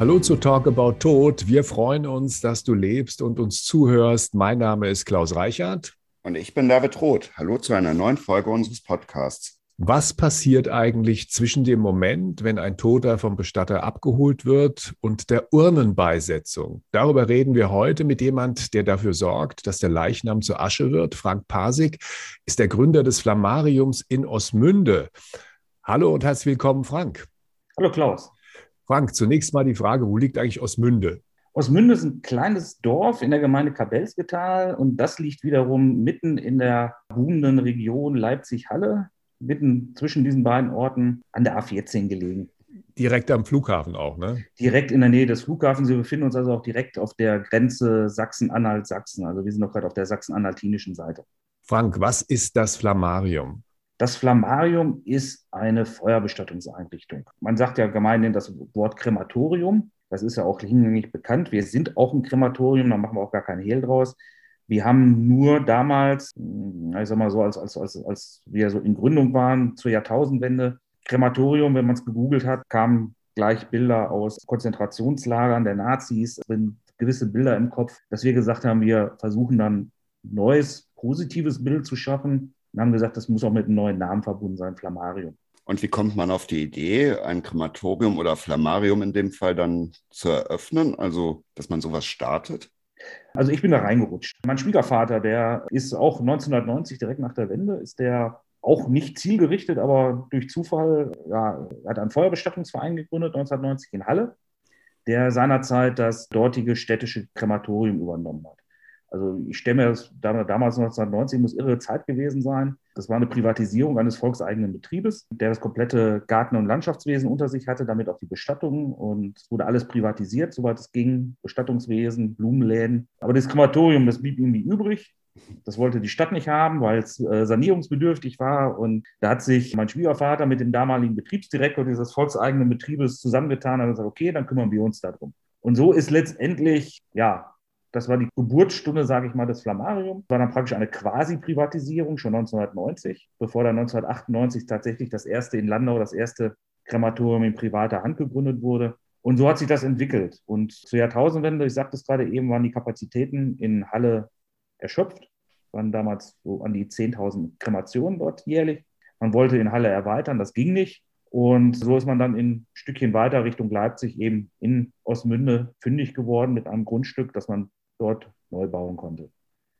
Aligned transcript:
Hallo 0.00 0.20
zu 0.20 0.36
Talk 0.36 0.68
About 0.68 1.00
Tod. 1.00 1.48
Wir 1.48 1.64
freuen 1.64 2.06
uns, 2.06 2.40
dass 2.40 2.62
du 2.62 2.72
lebst 2.72 3.20
und 3.20 3.40
uns 3.40 3.64
zuhörst. 3.64 4.32
Mein 4.32 4.58
Name 4.58 4.88
ist 4.88 5.06
Klaus 5.06 5.34
Reichert. 5.34 5.94
Und 6.22 6.36
ich 6.36 6.54
bin 6.54 6.68
David 6.68 7.00
Roth. 7.00 7.32
Hallo 7.36 7.58
zu 7.58 7.74
einer 7.74 7.94
neuen 7.94 8.16
Folge 8.16 8.48
unseres 8.48 8.80
Podcasts. 8.80 9.58
Was 9.76 10.14
passiert 10.14 10.68
eigentlich 10.68 11.30
zwischen 11.30 11.64
dem 11.64 11.80
Moment, 11.80 12.44
wenn 12.44 12.60
ein 12.60 12.76
Toter 12.76 13.18
vom 13.18 13.34
Bestatter 13.34 13.82
abgeholt 13.82 14.46
wird 14.46 14.94
und 15.00 15.30
der 15.30 15.52
Urnenbeisetzung? 15.52 16.84
Darüber 16.92 17.28
reden 17.28 17.56
wir 17.56 17.70
heute 17.70 18.04
mit 18.04 18.20
jemand, 18.20 18.74
der 18.74 18.84
dafür 18.84 19.14
sorgt, 19.14 19.66
dass 19.66 19.78
der 19.78 19.90
Leichnam 19.90 20.42
zur 20.42 20.60
Asche 20.60 20.92
wird. 20.92 21.16
Frank 21.16 21.48
Pasik 21.48 21.98
ist 22.46 22.60
der 22.60 22.68
Gründer 22.68 23.02
des 23.02 23.18
Flammariums 23.18 24.04
in 24.08 24.24
Osmünde. 24.26 25.08
Hallo 25.82 26.14
und 26.14 26.22
herzlich 26.22 26.46
willkommen, 26.46 26.84
Frank. 26.84 27.26
Hallo 27.76 27.90
Klaus. 27.90 28.30
Frank, 28.88 29.14
zunächst 29.14 29.52
mal 29.52 29.64
die 29.64 29.74
Frage, 29.74 30.08
wo 30.08 30.16
liegt 30.16 30.38
eigentlich 30.38 30.62
Osmünde? 30.62 31.20
Osmünde 31.52 31.92
ist 31.92 32.04
ein 32.04 32.22
kleines 32.22 32.80
Dorf 32.80 33.20
in 33.20 33.30
der 33.30 33.38
Gemeinde 33.38 33.74
Kabelsgetal 33.74 34.74
und 34.76 34.96
das 34.96 35.18
liegt 35.18 35.44
wiederum 35.44 36.02
mitten 36.02 36.38
in 36.38 36.58
der 36.58 36.96
boomenden 37.08 37.58
Region 37.58 38.16
Leipzig-Halle, 38.16 39.10
mitten 39.40 39.94
zwischen 39.94 40.24
diesen 40.24 40.42
beiden 40.42 40.70
Orten 40.70 41.20
an 41.32 41.44
der 41.44 41.58
A14 41.58 42.08
gelegen. 42.08 42.48
Direkt 42.98 43.30
am 43.30 43.44
Flughafen 43.44 43.94
auch, 43.94 44.16
ne? 44.16 44.42
Direkt 44.58 44.90
in 44.90 45.00
der 45.00 45.10
Nähe 45.10 45.26
des 45.26 45.42
Flughafens. 45.42 45.90
Wir 45.90 45.98
befinden 45.98 46.24
uns 46.24 46.34
also 46.34 46.52
auch 46.52 46.62
direkt 46.62 46.98
auf 46.98 47.12
der 47.12 47.40
Grenze 47.40 48.08
Sachsen-Anhalt-Sachsen. 48.08 49.26
Also 49.26 49.44
wir 49.44 49.52
sind 49.52 49.60
noch 49.60 49.72
gerade 49.72 49.86
auf 49.86 49.94
der 49.94 50.06
sachsen-anhaltinischen 50.06 50.94
Seite. 50.94 51.24
Frank, 51.62 52.00
was 52.00 52.22
ist 52.22 52.56
das 52.56 52.76
Flammarium? 52.76 53.62
Das 53.98 54.14
Flammarium 54.14 55.02
ist 55.04 55.46
eine 55.50 55.84
Feuerbestattungseinrichtung. 55.84 57.28
Man 57.40 57.56
sagt 57.56 57.78
ja 57.78 57.88
gemeinhin 57.88 58.32
das 58.32 58.56
Wort 58.74 58.96
Krematorium. 58.96 59.90
Das 60.08 60.22
ist 60.22 60.36
ja 60.36 60.44
auch 60.44 60.60
hinlänglich 60.60 61.10
bekannt. 61.10 61.50
Wir 61.50 61.64
sind 61.64 61.96
auch 61.96 62.14
ein 62.14 62.22
Krematorium, 62.22 62.90
da 62.90 62.96
machen 62.96 63.16
wir 63.16 63.22
auch 63.22 63.32
gar 63.32 63.42
keinen 63.42 63.60
Hehl 63.60 63.82
draus. 63.82 64.16
Wir 64.68 64.84
haben 64.84 65.26
nur 65.26 65.60
damals, 65.60 66.32
hm, 66.36 66.96
ich 66.96 67.08
sag 67.08 67.18
mal 67.18 67.30
so, 67.30 67.42
als, 67.42 67.58
als, 67.58 67.76
als, 67.76 67.96
als 68.04 68.42
wir 68.46 68.70
so 68.70 68.78
in 68.78 68.94
Gründung 68.94 69.34
waren, 69.34 69.76
zur 69.76 69.90
Jahrtausendwende, 69.90 70.78
Krematorium, 71.04 71.74
wenn 71.74 71.86
man 71.86 71.96
es 71.96 72.04
gegoogelt 72.04 72.46
hat, 72.46 72.68
kamen 72.68 73.16
gleich 73.34 73.66
Bilder 73.68 74.10
aus 74.10 74.46
Konzentrationslagern 74.46 75.64
der 75.64 75.74
Nazis, 75.74 76.40
gewisse 76.98 77.32
Bilder 77.32 77.56
im 77.56 77.70
Kopf, 77.70 77.98
dass 78.10 78.24
wir 78.24 78.32
gesagt 78.32 78.64
haben, 78.64 78.80
wir 78.80 79.16
versuchen 79.18 79.58
dann 79.58 79.74
ein 79.74 79.92
neues, 80.22 80.88
positives 80.96 81.64
Bild 81.64 81.86
zu 81.86 81.96
schaffen, 81.96 82.54
und 82.72 82.80
haben 82.80 82.92
gesagt, 82.92 83.16
das 83.16 83.28
muss 83.28 83.44
auch 83.44 83.52
mit 83.52 83.66
einem 83.66 83.74
neuen 83.74 83.98
Namen 83.98 84.22
verbunden 84.22 84.56
sein, 84.56 84.76
Flammarium. 84.76 85.36
Und 85.64 85.82
wie 85.82 85.88
kommt 85.88 86.16
man 86.16 86.30
auf 86.30 86.46
die 86.46 86.62
Idee, 86.62 87.18
ein 87.18 87.42
Krematorium 87.42 88.18
oder 88.18 88.36
Flammarium 88.36 89.02
in 89.02 89.12
dem 89.12 89.32
Fall 89.32 89.54
dann 89.54 89.92
zu 90.08 90.30
eröffnen? 90.30 90.94
Also, 90.98 91.44
dass 91.54 91.68
man 91.68 91.82
sowas 91.82 92.06
startet? 92.06 92.70
Also 93.34 93.52
ich 93.52 93.62
bin 93.62 93.70
da 93.70 93.78
reingerutscht. 93.78 94.38
Mein 94.46 94.58
Schwiegervater, 94.58 95.20
der 95.20 95.66
ist 95.70 95.92
auch 95.94 96.20
1990, 96.20 96.98
direkt 96.98 97.20
nach 97.20 97.34
der 97.34 97.48
Wende, 97.50 97.74
ist 97.74 97.98
der 97.98 98.40
auch 98.60 98.88
nicht 98.88 99.18
zielgerichtet, 99.18 99.78
aber 99.78 100.26
durch 100.30 100.48
Zufall, 100.48 101.12
ja, 101.28 101.68
hat 101.86 101.98
einen 101.98 102.10
Feuerbestattungsverein 102.10 102.96
gegründet, 102.96 103.34
1990 103.34 103.92
in 103.92 104.06
Halle, 104.06 104.36
der 105.06 105.30
seinerzeit 105.30 105.98
das 105.98 106.28
dortige 106.28 106.76
städtische 106.76 107.28
Krematorium 107.34 108.00
übernommen 108.00 108.46
hat. 108.46 108.58
Also 109.10 109.40
ich 109.48 109.56
stelle 109.56 109.76
mir 109.76 109.88
das 109.88 110.12
damals 110.20 110.78
1990 110.78 111.40
muss 111.40 111.54
irre 111.54 111.78
Zeit 111.78 112.06
gewesen 112.06 112.42
sein. 112.42 112.76
Das 112.94 113.08
war 113.08 113.16
eine 113.16 113.26
Privatisierung 113.26 113.98
eines 113.98 114.16
volkseigenen 114.16 114.72
Betriebes, 114.72 115.26
der 115.30 115.48
das 115.48 115.60
komplette 115.60 116.22
Garten- 116.26 116.56
und 116.56 116.66
Landschaftswesen 116.66 117.30
unter 117.30 117.48
sich 117.48 117.68
hatte, 117.68 117.86
damit 117.86 118.08
auch 118.08 118.18
die 118.18 118.26
Bestattungen 118.26 118.92
und 118.92 119.38
es 119.38 119.50
wurde 119.50 119.66
alles 119.66 119.86
privatisiert, 119.86 120.52
soweit 120.52 120.78
es 120.78 120.92
ging. 120.92 121.36
Bestattungswesen, 121.42 122.34
Blumenläden. 122.34 123.08
Aber 123.20 123.32
das 123.32 123.48
Krematorium, 123.48 124.04
das 124.06 124.20
blieb 124.20 124.38
irgendwie 124.38 124.62
übrig. 124.62 125.14
Das 125.64 125.78
wollte 125.78 126.00
die 126.00 126.08
Stadt 126.08 126.32
nicht 126.32 126.48
haben, 126.48 126.80
weil 126.80 126.98
es 126.98 127.20
äh, 127.20 127.46
sanierungsbedürftig 127.46 128.38
war. 128.38 128.78
Und 128.78 129.06
da 129.20 129.30
hat 129.30 129.42
sich 129.42 129.76
mein 129.76 129.88
Schwiegervater 129.88 130.46
mit 130.46 130.60
dem 130.60 130.72
damaligen 130.72 131.14
Betriebsdirektor 131.14 131.84
dieses 131.84 132.12
volkseigenen 132.12 132.68
Betriebes 132.68 133.20
zusammengetan 133.20 133.80
und 133.80 133.90
gesagt, 133.90 134.08
okay, 134.08 134.32
dann 134.32 134.46
kümmern 134.46 134.72
wir 134.72 134.82
uns 134.82 135.00
darum. 135.00 135.32
Und 135.60 135.76
so 135.76 135.92
ist 135.92 136.10
letztendlich, 136.10 137.02
ja, 137.14 137.54
das 137.92 138.08
war 138.08 138.18
die 138.18 138.28
Geburtsstunde, 138.36 139.04
sage 139.04 139.28
ich 139.28 139.34
mal, 139.34 139.46
des 139.46 139.62
Flammariums. 139.62 140.24
War 140.28 140.38
dann 140.38 140.50
praktisch 140.50 140.74
eine 140.74 140.86
Quasi-Privatisierung 140.86 142.18
schon 142.18 142.34
1990, 142.34 143.28
bevor 143.38 143.64
dann 143.64 143.78
1998 143.78 144.66
tatsächlich 144.66 145.08
das 145.08 145.24
erste 145.24 145.56
in 145.56 145.66
Landau, 145.66 145.98
das 145.98 146.12
erste 146.12 146.56
Krematorium 146.84 147.44
in 147.44 147.54
privater 147.54 148.02
Hand 148.02 148.18
gegründet 148.18 148.60
wurde. 148.60 148.96
Und 149.22 149.36
so 149.36 149.48
hat 149.48 149.58
sich 149.58 149.68
das 149.68 149.84
entwickelt. 149.84 150.40
Und 150.46 150.72
zur 150.72 150.98
Jahrtausendwende, 150.98 151.66
ich 151.66 151.74
sagte 151.74 151.96
es 151.96 152.04
gerade 152.04 152.28
eben, 152.28 152.50
waren 152.50 152.62
die 152.62 152.70
Kapazitäten 152.70 153.56
in 153.58 153.90
Halle 153.90 154.30
erschöpft. 154.78 155.28
Waren 155.72 155.92
damals 155.92 156.36
so 156.44 156.62
an 156.62 156.72
die 156.72 156.86
10.000 156.86 157.52
Kremationen 157.58 158.18
dort 158.18 158.46
jährlich. 158.46 158.84
Man 159.20 159.34
wollte 159.34 159.58
in 159.58 159.72
Halle 159.72 159.88
erweitern, 159.88 160.38
das 160.38 160.54
ging 160.54 160.72
nicht. 160.72 161.02
Und 161.30 161.76
so 161.76 161.96
ist 161.96 162.06
man 162.06 162.18
dann 162.18 162.36
ein 162.36 162.66
Stückchen 162.72 163.12
weiter 163.12 163.44
Richtung 163.44 163.70
Leipzig 163.70 164.18
eben 164.18 164.50
in 164.60 164.92
Osmünde 165.04 165.74
fündig 165.80 166.14
geworden 166.14 166.54
mit 166.54 166.66
einem 166.66 166.84
Grundstück, 166.84 167.32
das 167.34 167.48
man 167.48 167.70
dort 167.98 168.30
neu 168.50 168.66
bauen 168.66 168.96
konnte. 168.96 169.30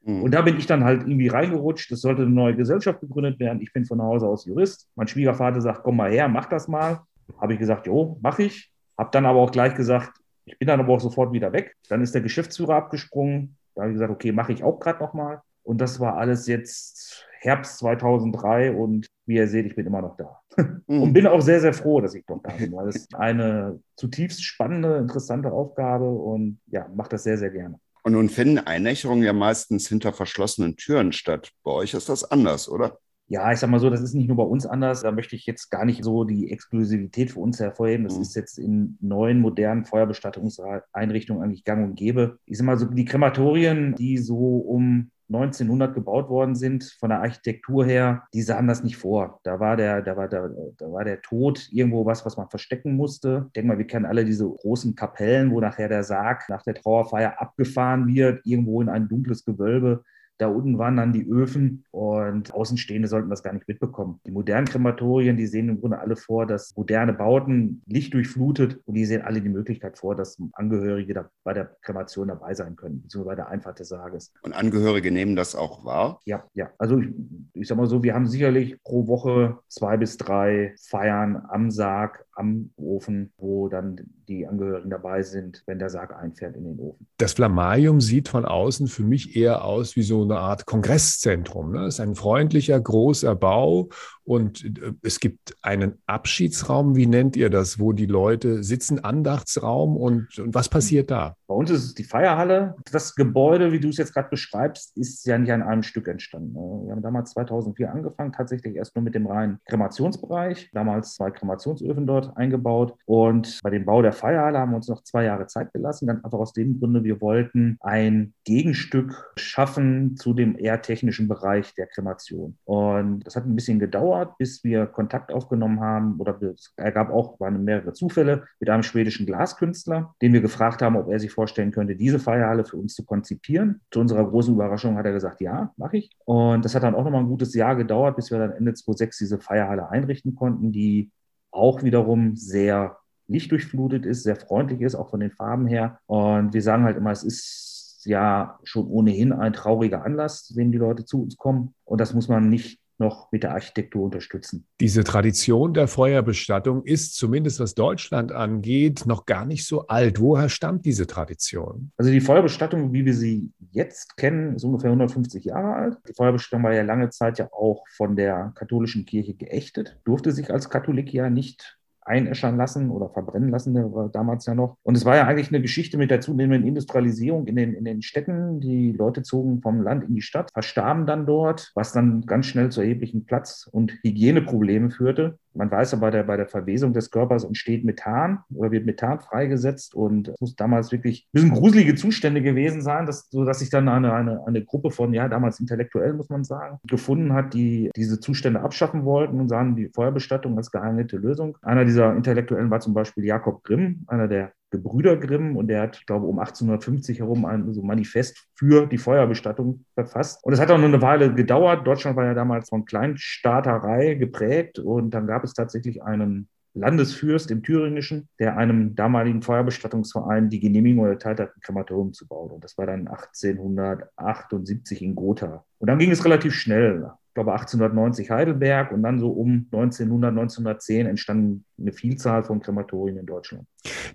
Mhm. 0.03 0.23
Und 0.23 0.34
da 0.34 0.43
bin 0.43 0.59
ich 0.59 0.67
dann 0.67 0.84
halt 0.84 1.03
irgendwie 1.03 1.29
reingerutscht. 1.29 1.91
Es 1.93 2.01
sollte 2.01 2.23
eine 2.23 2.31
neue 2.31 2.56
Gesellschaft 2.56 3.01
gegründet 3.01 3.39
werden. 3.39 3.61
Ich 3.61 3.73
bin 3.73 3.84
von 3.84 4.01
Hause 4.03 4.27
aus 4.27 4.45
Jurist. 4.45 4.89
Mein 4.95 5.09
Schwiegervater 5.09 5.61
sagt, 5.61 5.83
komm 5.83 5.97
mal 5.97 6.11
her, 6.11 6.29
mach 6.29 6.47
das 6.47 6.69
mal. 6.69 7.01
Habe 7.41 7.53
ich 7.53 7.59
gesagt, 7.59 7.87
jo, 7.87 8.19
mach 8.21 8.39
ich. 8.39 8.71
Habe 8.97 9.11
dann 9.12 9.27
aber 9.27 9.41
auch 9.41 9.53
gleich 9.53 9.75
gesagt, 9.75 10.19
ich 10.45 10.59
bin 10.59 10.69
dann 10.69 10.81
aber 10.81 10.95
auch 10.95 11.01
sofort 11.01 11.33
wieder 11.33 11.53
weg. 11.53 11.77
Dann 11.89 12.03
ist 12.03 12.15
der 12.15 12.23
Geschäftsführer 12.23 12.77
abgesprungen. 12.77 13.56
Da 13.75 13.83
habe 13.83 13.93
ich 13.93 13.95
gesagt, 13.95 14.12
okay, 14.12 14.33
mache 14.33 14.53
ich 14.53 14.65
auch 14.65 14.81
gerade 14.81 14.99
nochmal. 14.99 15.43
Und 15.62 15.81
das 15.81 16.00
war 16.00 16.17
alles 16.17 16.47
jetzt 16.47 17.27
Herbst 17.41 17.79
2003 17.79 18.73
und 18.73 19.06
wie 19.27 19.37
ihr 19.37 19.47
seht, 19.47 19.67
ich 19.67 19.77
bin 19.77 19.87
immer 19.87 20.03
noch 20.03 20.17
da. 20.17 20.41
Mhm. 20.89 21.03
Und 21.03 21.12
bin 21.12 21.27
auch 21.27 21.41
sehr, 21.41 21.61
sehr 21.61 21.75
froh, 21.75 22.00
dass 22.00 22.15
ich 22.15 22.27
noch 22.27 22.43
da 22.43 22.53
bin, 22.53 22.73
weil 22.73 22.89
es 22.89 23.06
eine 23.15 23.79
zutiefst 23.95 24.43
spannende, 24.43 24.97
interessante 24.97 25.53
Aufgabe 25.53 26.09
und 26.09 26.59
ja, 26.67 26.89
mache 26.97 27.11
das 27.11 27.23
sehr, 27.25 27.39
sehr 27.39 27.50
gerne. 27.50 27.79
Und 28.08 28.14
nun 28.14 28.30
finden 28.30 28.56
Einnächerungen 28.56 29.22
ja 29.22 29.34
meistens 29.34 29.86
hinter 29.86 30.14
verschlossenen 30.14 30.76
Türen 30.76 31.12
statt. 31.12 31.52
Bei 31.62 31.72
euch 31.72 31.92
ist 31.92 32.08
das 32.08 32.24
anders, 32.24 32.66
oder? 32.66 32.98
Ja, 33.26 33.52
ich 33.52 33.58
sag 33.58 33.69
mal 33.69 33.80
so, 33.80 33.91
das 33.91 34.00
ist 34.00 34.14
nicht 34.14 34.28
nur 34.28 34.38
bei 34.38 34.44
uns 34.44 34.64
anders. 34.64 35.02
Da 35.02 35.12
möchte 35.12 35.36
ich 35.36 35.44
jetzt 35.44 35.69
gar 35.69 35.84
nicht 35.84 36.02
so 36.02 36.24
die 36.24 36.50
Exklusivität 36.50 37.32
für 37.32 37.41
uns 37.41 37.60
hervorheben. 37.60 38.04
Das 38.04 38.16
mhm. 38.16 38.22
ist 38.22 38.34
jetzt 38.34 38.58
in 38.58 38.96
neuen, 39.02 39.41
modernen 39.41 39.84
Feuerbestattungseinrichtungen 39.84 41.42
eigentlich 41.42 41.64
gang 41.64 41.84
und 41.84 41.96
gäbe. 41.96 42.38
Ich 42.46 42.56
sag 42.56 42.64
mal 42.64 42.78
so, 42.78 42.86
die 42.86 43.04
Krematorien, 43.04 43.94
die 43.94 44.16
so 44.16 44.56
um 44.56 45.10
1900 45.28 45.94
gebaut 45.94 46.28
worden 46.28 46.55
sind, 46.55 46.84
von 46.99 47.11
der 47.11 47.21
Architektur 47.21 47.84
her, 47.84 48.25
die 48.33 48.43
sahen 48.43 48.66
das 48.66 48.83
nicht 48.83 48.97
vor. 48.97 49.41
Da 49.43 49.61
war 49.61 49.77
der, 49.77 50.03
da 50.03 50.16
war 50.16 50.28
der, 50.28 50.50
da 50.78 50.91
war 50.91 51.05
der 51.05 51.21
Tod 51.21 51.69
irgendwo 51.71 52.06
was, 52.06 52.25
was 52.25 52.37
man 52.37 52.49
verstecken 52.49 52.97
musste. 52.97 53.44
Ich 53.49 53.53
denke 53.53 53.69
mal, 53.69 53.78
wir 53.78 53.87
kennen 53.87 54.06
alle 54.06 54.25
diese 54.25 54.49
großen 54.49 54.94
Kapellen, 54.94 55.50
wo 55.50 55.61
nachher 55.61 55.88
der 55.88 56.05
Sarg 56.05 56.49
nach 56.49 56.62
der 56.62 56.75
Trauerfeier 56.75 57.41
abgefahren 57.41 58.06
wird, 58.06 58.44
irgendwo 58.47 58.81
in 58.81 58.88
ein 58.88 59.09
dunkles 59.09 59.44
Gewölbe. 59.44 60.05
Da 60.38 60.49
unten 60.49 60.78
waren 60.78 60.97
dann 60.97 61.12
die 61.12 61.26
Öfen 61.26 61.84
und 61.91 62.54
Außenstehende 62.54 63.09
sollten 63.09 63.31
das 63.31 63.43
gar 63.43 63.53
nicht 63.53 63.66
mitbekommen. 63.66 64.21
Die 64.25 64.31
modernen 64.31 64.66
Krematorien, 64.66 65.37
die 65.37 65.47
sehen 65.47 65.69
im 65.69 65.81
Grunde 65.81 65.99
alle 65.99 66.16
vor, 66.16 66.47
dass 66.47 66.76
moderne 66.76 67.12
Bauten 67.12 67.82
Licht 67.87 68.15
durchflutet 68.15 68.81
und 68.84 68.94
die 68.94 69.04
sehen 69.04 69.22
alle 69.22 69.41
die 69.41 69.49
Möglichkeit 69.49 69.99
vor, 69.99 70.15
dass 70.15 70.41
Angehörige 70.53 71.15
da 71.15 71.31
bei 71.44 71.54
der 71.54 71.76
Kremation 71.82 72.28
dabei 72.28 72.54
sein 72.54 72.76
können, 72.76 73.03
beziehungsweise 73.03 73.28
bei 73.28 73.34
der 73.34 73.49
Einfahrt 73.49 73.81
des 73.81 73.88
Sarges. 73.88 74.32
Und 74.43 74.53
Angehörige 74.53 75.10
nehmen 75.10 75.34
das 75.34 75.54
auch 75.54 75.84
wahr? 75.84 76.21
Ja, 76.25 76.44
ja. 76.55 76.70
Also 76.78 76.99
ich, 76.99 77.09
ich 77.55 77.69
sag 77.69 77.76
mal 77.76 77.87
so, 77.87 78.03
wir 78.03 78.15
haben 78.15 78.26
sicherlich 78.26 78.81
pro 78.84 79.09
Woche 79.09 79.59
zwei 79.69 79.97
bis 79.97 80.16
drei 80.16 80.75
Feiern 80.81 81.43
am 81.49 81.70
Sarg, 81.70 82.25
am 82.38 82.70
Ofen, 82.76 83.32
wo 83.37 83.69
dann 83.69 84.00
die 84.29 84.46
Angehörigen 84.46 84.90
dabei 84.90 85.23
sind, 85.23 85.62
wenn 85.67 85.79
der 85.79 85.90
Sarg 85.90 86.14
einfährt 86.14 86.56
in 86.56 86.64
den 86.64 86.79
Ofen. 86.79 87.06
Das 87.17 87.32
Flammarium 87.32 88.00
sieht 88.00 88.29
von 88.29 88.44
außen 88.44 88.87
für 88.87 89.02
mich 89.02 89.37
eher 89.37 89.64
aus 89.64 89.96
wie 89.96 90.02
so 90.02 90.23
eine 90.23 90.38
Art 90.38 90.67
Kongresszentrum. 90.67 91.73
Ne? 91.73 91.87
Es 91.87 91.94
ist 91.94 92.00
ein 92.00 92.14
freundlicher, 92.14 92.81
großer 92.81 93.35
Bau 93.35 93.88
und 94.25 94.64
äh, 94.64 94.93
es 95.02 95.20
gibt 95.20 95.56
einen 95.62 95.99
Abschiedsraum, 96.06 96.94
wie 96.94 97.06
nennt 97.06 97.37
ihr 97.37 97.50
das, 97.50 97.81
wo 97.81 97.93
die 97.93 98.06
Leute 98.06 98.62
sitzen, 98.62 99.02
Andachtsraum 99.02 99.96
und, 99.96 100.38
und 100.38 100.55
was 100.55 100.69
passiert 100.69 101.11
da? 101.11 101.35
Bei 101.46 101.55
uns 101.55 101.70
ist 101.70 101.85
es 101.85 101.94
die 101.94 102.05
Feierhalle. 102.05 102.76
Das 102.93 103.14
Gebäude, 103.14 103.73
wie 103.73 103.81
du 103.81 103.88
es 103.88 103.96
jetzt 103.96 104.12
gerade 104.12 104.29
beschreibst, 104.29 104.96
ist 104.96 105.26
ja 105.26 105.38
nicht 105.38 105.50
an 105.50 105.62
einem 105.62 105.82
Stück 105.82 106.06
entstanden. 106.06 106.52
Ne? 106.52 106.82
Wir 106.85 106.93
haben 106.93 107.02
damals 107.02 107.31
2004 107.31 107.90
angefangen, 107.90 108.32
tatsächlich 108.32 108.76
erst 108.76 108.94
nur 108.94 109.02
mit 109.02 109.14
dem 109.14 109.26
reinen 109.26 109.58
Kremationsbereich. 109.64 110.70
Damals 110.73 111.14
zwei 111.14 111.31
Kremationsöfen 111.31 112.06
dort 112.06 112.27
Eingebaut. 112.36 112.94
Und 113.06 113.60
bei 113.62 113.70
dem 113.70 113.84
Bau 113.84 114.02
der 114.02 114.12
Feierhalle 114.12 114.58
haben 114.58 114.72
wir 114.72 114.76
uns 114.76 114.88
noch 114.88 115.02
zwei 115.02 115.25
Jahre 115.25 115.46
Zeit 115.46 115.72
gelassen. 115.72 116.06
Dann 116.06 116.25
einfach 116.25 116.38
aus 116.38 116.52
dem 116.52 116.78
Grunde, 116.78 117.04
wir 117.04 117.20
wollten 117.20 117.78
ein 117.80 118.34
Gegenstück 118.44 119.32
schaffen 119.36 120.16
zu 120.16 120.34
dem 120.34 120.58
eher 120.58 120.82
technischen 120.82 121.28
Bereich 121.28 121.75
der 121.75 121.86
Kremation. 121.86 122.56
Und 122.64 123.20
das 123.20 123.36
hat 123.36 123.46
ein 123.46 123.54
bisschen 123.54 123.78
gedauert, 123.78 124.36
bis 124.38 124.64
wir 124.64 124.86
Kontakt 124.86 125.32
aufgenommen 125.32 125.80
haben 125.80 126.19
oder 126.19 126.40
es 126.42 126.72
ergab 126.76 127.10
auch, 127.10 127.38
waren 127.40 127.64
mehrere 127.64 127.92
Zufälle 127.92 128.44
mit 128.60 128.70
einem 128.70 128.82
schwedischen 128.82 129.26
Glaskünstler, 129.26 130.14
den 130.22 130.32
wir 130.32 130.40
gefragt 130.40 130.82
haben, 130.82 130.96
ob 130.96 131.08
er 131.10 131.20
sich 131.20 131.32
vorstellen 131.32 131.70
könnte, 131.70 131.96
diese 131.96 132.19
Feierhalle 132.19 132.64
für 132.64 132.76
uns 132.76 132.94
zu 132.94 133.04
konzipieren. 133.04 133.80
Zu 133.90 134.00
unserer 134.00 134.28
großen 134.28 134.54
Überraschung 134.54 134.96
hat 134.96 135.06
er 135.06 135.12
gesagt, 135.12 135.40
ja, 135.40 135.72
mache 135.76 135.98
ich. 135.98 136.10
Und 136.25 136.64
das 136.64 136.75
hat 136.75 136.82
dann 136.82 136.94
auch 136.94 137.04
nochmal 137.04 137.20
ein 137.20 137.28
gutes 137.28 137.54
Jahr 137.54 137.76
gedauert, 137.76 138.16
bis 138.16 138.30
wir 138.30 138.38
dann 138.38 138.52
Ende 138.52 138.75
2006 138.75 139.19
diese 139.19 139.38
Feierhalle 139.38 139.90
einrichten 139.90 140.34
konnten, 140.34 140.72
die 140.72 141.10
auch 141.58 141.82
wiederum 141.82 142.37
sehr 142.37 142.99
lichtdurchflutet 143.26 144.06
ist, 144.06 144.22
sehr 144.22 144.37
freundlich 144.37 144.81
ist, 144.81 144.94
auch 144.94 145.10
von 145.10 145.20
den 145.20 145.31
Farben 145.31 145.66
her. 145.66 146.00
Und 146.06 146.55
wir 146.55 146.62
sagen 146.62 146.84
halt 146.84 146.96
immer, 146.96 147.10
es 147.10 147.22
ist 147.22 148.02
ja 148.05 148.58
schon 148.62 148.87
ohnehin 148.87 149.32
ein 149.32 149.52
trauriger 149.52 150.05
Anlass, 150.05 150.52
wenn 150.56 150.72
die 150.72 150.78
Leute 150.78 151.05
zu 151.05 151.22
uns 151.22 151.37
kommen. 151.37 151.75
Und 151.84 152.00
das 152.00 152.14
muss 152.14 152.28
man 152.28 152.49
nicht 152.49 152.81
noch 152.99 153.31
mit 153.33 153.43
der 153.43 153.53
Architektur 153.53 154.05
unterstützen. 154.05 154.67
Diese 154.81 155.05
Tradition 155.05 155.75
der 155.75 155.89
Feuerbestattung 155.89 156.85
ist 156.85 157.17
zumindest 157.17 157.61
was 157.61 157.75
Deutschland 157.75 158.33
angeht 158.33 159.06
noch 159.06 159.27
gar 159.27 159.45
nicht 159.45 159.67
so 159.67 159.87
alt. 159.87 160.21
Woher 160.21 160.49
stammt 160.49 160.85
diese 160.85 161.06
Tradition? 161.06 161.93
Also 161.97 162.11
die 162.11 162.21
Feuerbestattung, 162.21 162.93
wie 162.93 163.05
wir 163.05 163.15
sie 163.15 163.50
jetzt 163.71 164.17
kennen, 164.17 164.56
ist 164.56 164.65
ungefähr 164.65 164.91
150 164.91 165.45
Jahre 165.45 165.75
alt. 165.75 165.99
Die 166.09 166.15
Feuerbestattung 166.15 166.62
war 166.65 166.75
ja 166.75 166.83
lange 166.83 167.11
Zeit 167.11 167.39
ja 167.39 167.49
auch 167.53 167.85
von 167.89 168.17
der 168.17 168.53
katholischen 168.55 169.05
Kirche 169.05 169.35
geächtet, 169.35 169.99
durfte 170.05 170.33
sich 170.33 170.50
als 170.53 170.71
Katholik 170.71 171.12
ja 171.12 171.31
nicht 171.31 171.79
einäschern 172.08 172.56
lassen 172.56 172.90
oder 172.90 173.08
verbrennen 173.10 173.50
lassen, 173.50 173.75
damals 174.12 174.46
ja 174.46 174.55
noch. 174.55 174.76
Und 174.82 174.96
es 174.96 175.05
war 175.05 175.16
ja 175.16 175.26
eigentlich 175.26 175.49
eine 175.49 175.62
Geschichte 175.62 175.99
mit 175.99 176.10
der 176.10 176.20
zunehmenden 176.20 176.66
Industrialisierung 176.66 177.46
in 177.46 177.56
den, 177.56 177.75
in 177.75 177.84
den 177.84 178.02
Städten. 178.02 178.60
Die 178.60 178.93
Leute 178.93 179.22
zogen 179.22 179.60
vom 179.60 179.82
Land 179.82 180.05
in 180.05 180.14
die 180.14 180.22
Stadt, 180.22 180.50
verstarben 180.52 181.06
dann 181.06 181.26
dort, 181.26 181.70
was 181.75 181.93
dann 181.93 182.26
ganz 182.26 182.46
schnell 182.46 182.70
zu 182.70 182.81
erheblichen 182.81 183.25
Platz- 183.25 183.69
und 183.70 183.93
Hygieneproblemen 184.02 184.90
führte. 184.90 185.38
Man 185.58 185.72
weiß 185.72 185.94
aber, 185.94 186.02
bei 186.02 186.10
der, 186.12 186.22
bei 186.22 186.37
der 186.37 186.46
Verwesung 186.46 186.93
des 186.93 187.10
Körpers 187.10 187.43
entsteht 187.43 187.84
Methan 187.84 188.38
oder 188.55 188.70
wird 188.70 188.87
Methan 188.87 189.19
freigesetzt 189.19 189.93
und 189.93 190.28
es 190.28 190.40
muss 190.40 190.55
damals 190.55 190.93
wirklich 190.93 191.26
ein 191.26 191.31
bisschen 191.32 191.50
gruselige 191.50 191.96
Zustände 191.96 192.43
gewesen 192.43 192.81
sein, 192.81 193.06
dass, 193.06 193.28
sodass 193.28 193.58
sich 193.58 193.69
dann 193.69 193.88
eine, 193.88 194.12
eine, 194.12 194.46
eine 194.46 194.64
Gruppe 194.64 194.93
von, 194.93 195.12
ja, 195.12 195.28
damals 195.28 195.58
Intellektuellen, 195.58 196.16
muss 196.16 196.31
man 196.31 196.44
sagen, 196.44 196.78
gefunden 196.87 197.32
hat, 197.32 197.55
die 197.55 197.90
diese 197.96 198.20
Zustände 198.20 198.60
abschaffen 198.60 199.05
wollten 199.05 199.40
und 199.40 199.49
sahen 199.49 199.75
die 199.75 199.88
Feuerbestattung 199.88 200.56
als 200.56 200.70
geeignete 200.70 201.16
Lösung. 201.16 201.58
Einer 201.62 201.84
dieser 201.84 202.14
Intellektuellen 202.14 202.70
war 202.70 202.78
zum 202.78 202.94
Beispiel 202.94 203.25
Jakob 203.25 203.64
Grimm, 203.64 204.04
einer 204.06 204.28
der 204.28 204.52
Gebrüder 204.70 205.17
Grimm 205.17 205.56
und 205.56 205.69
der 205.69 205.82
hat, 205.82 205.97
ich 205.97 206.06
glaube, 206.06 206.26
um 206.26 206.38
1850 206.38 207.20
herum 207.20 207.44
ein 207.44 207.73
so 207.73 207.82
Manifest 207.82 208.49
für 208.55 208.87
die 208.87 208.99
Feuerbestattung 208.99 209.85
verfasst. 209.94 210.44
Und 210.44 210.53
es 210.53 210.61
hat 210.61 210.70
auch 210.70 210.79
nur 210.79 210.88
eine 210.88 211.00
Weile 211.00 211.32
gedauert. 211.32 211.87
Deutschland 211.87 212.17
war 212.17 212.26
ja 212.26 212.35
damals 212.35 212.69
von 212.69 212.85
Kleinstaaterei 212.85 214.15
geprägt 214.15 214.79
und 214.79 215.11
dann 215.11 215.26
gab 215.26 215.44
es 215.44 215.55
tatsächlich 215.55 216.03
einen 216.03 216.49
Landesfürst 216.75 217.50
im 217.50 217.62
Thüringischen, 217.62 218.29
der 218.38 218.56
einem 218.56 218.94
damaligen 218.94 219.43
Feuerbestattungsverein 219.43 220.49
die 220.50 220.61
Genehmigung 220.61 221.06
erteilt 221.06 221.41
hat, 221.41 221.56
ein 221.56 221.61
Krematorium 221.61 222.12
zu 222.12 222.26
bauen. 222.26 222.50
Und 222.50 222.62
das 222.62 222.79
war 222.79 222.87
dann 222.87 223.09
1878 223.09 225.03
in 225.03 225.14
Gotha. 225.14 225.64
Und 225.79 225.88
dann 225.88 225.99
ging 225.99 226.11
es 226.11 226.25
relativ 226.25 226.55
schnell 226.55 227.11
glaube 227.34 227.52
1890 227.52 228.30
Heidelberg 228.30 228.92
und 228.92 229.02
dann 229.02 229.19
so 229.19 229.30
um 229.30 229.66
1900, 229.72 230.30
1910 230.30 231.06
entstanden 231.06 231.64
eine 231.78 231.92
Vielzahl 231.92 232.42
von 232.42 232.60
Krematorien 232.60 233.16
in 233.16 233.26
Deutschland. 233.26 233.64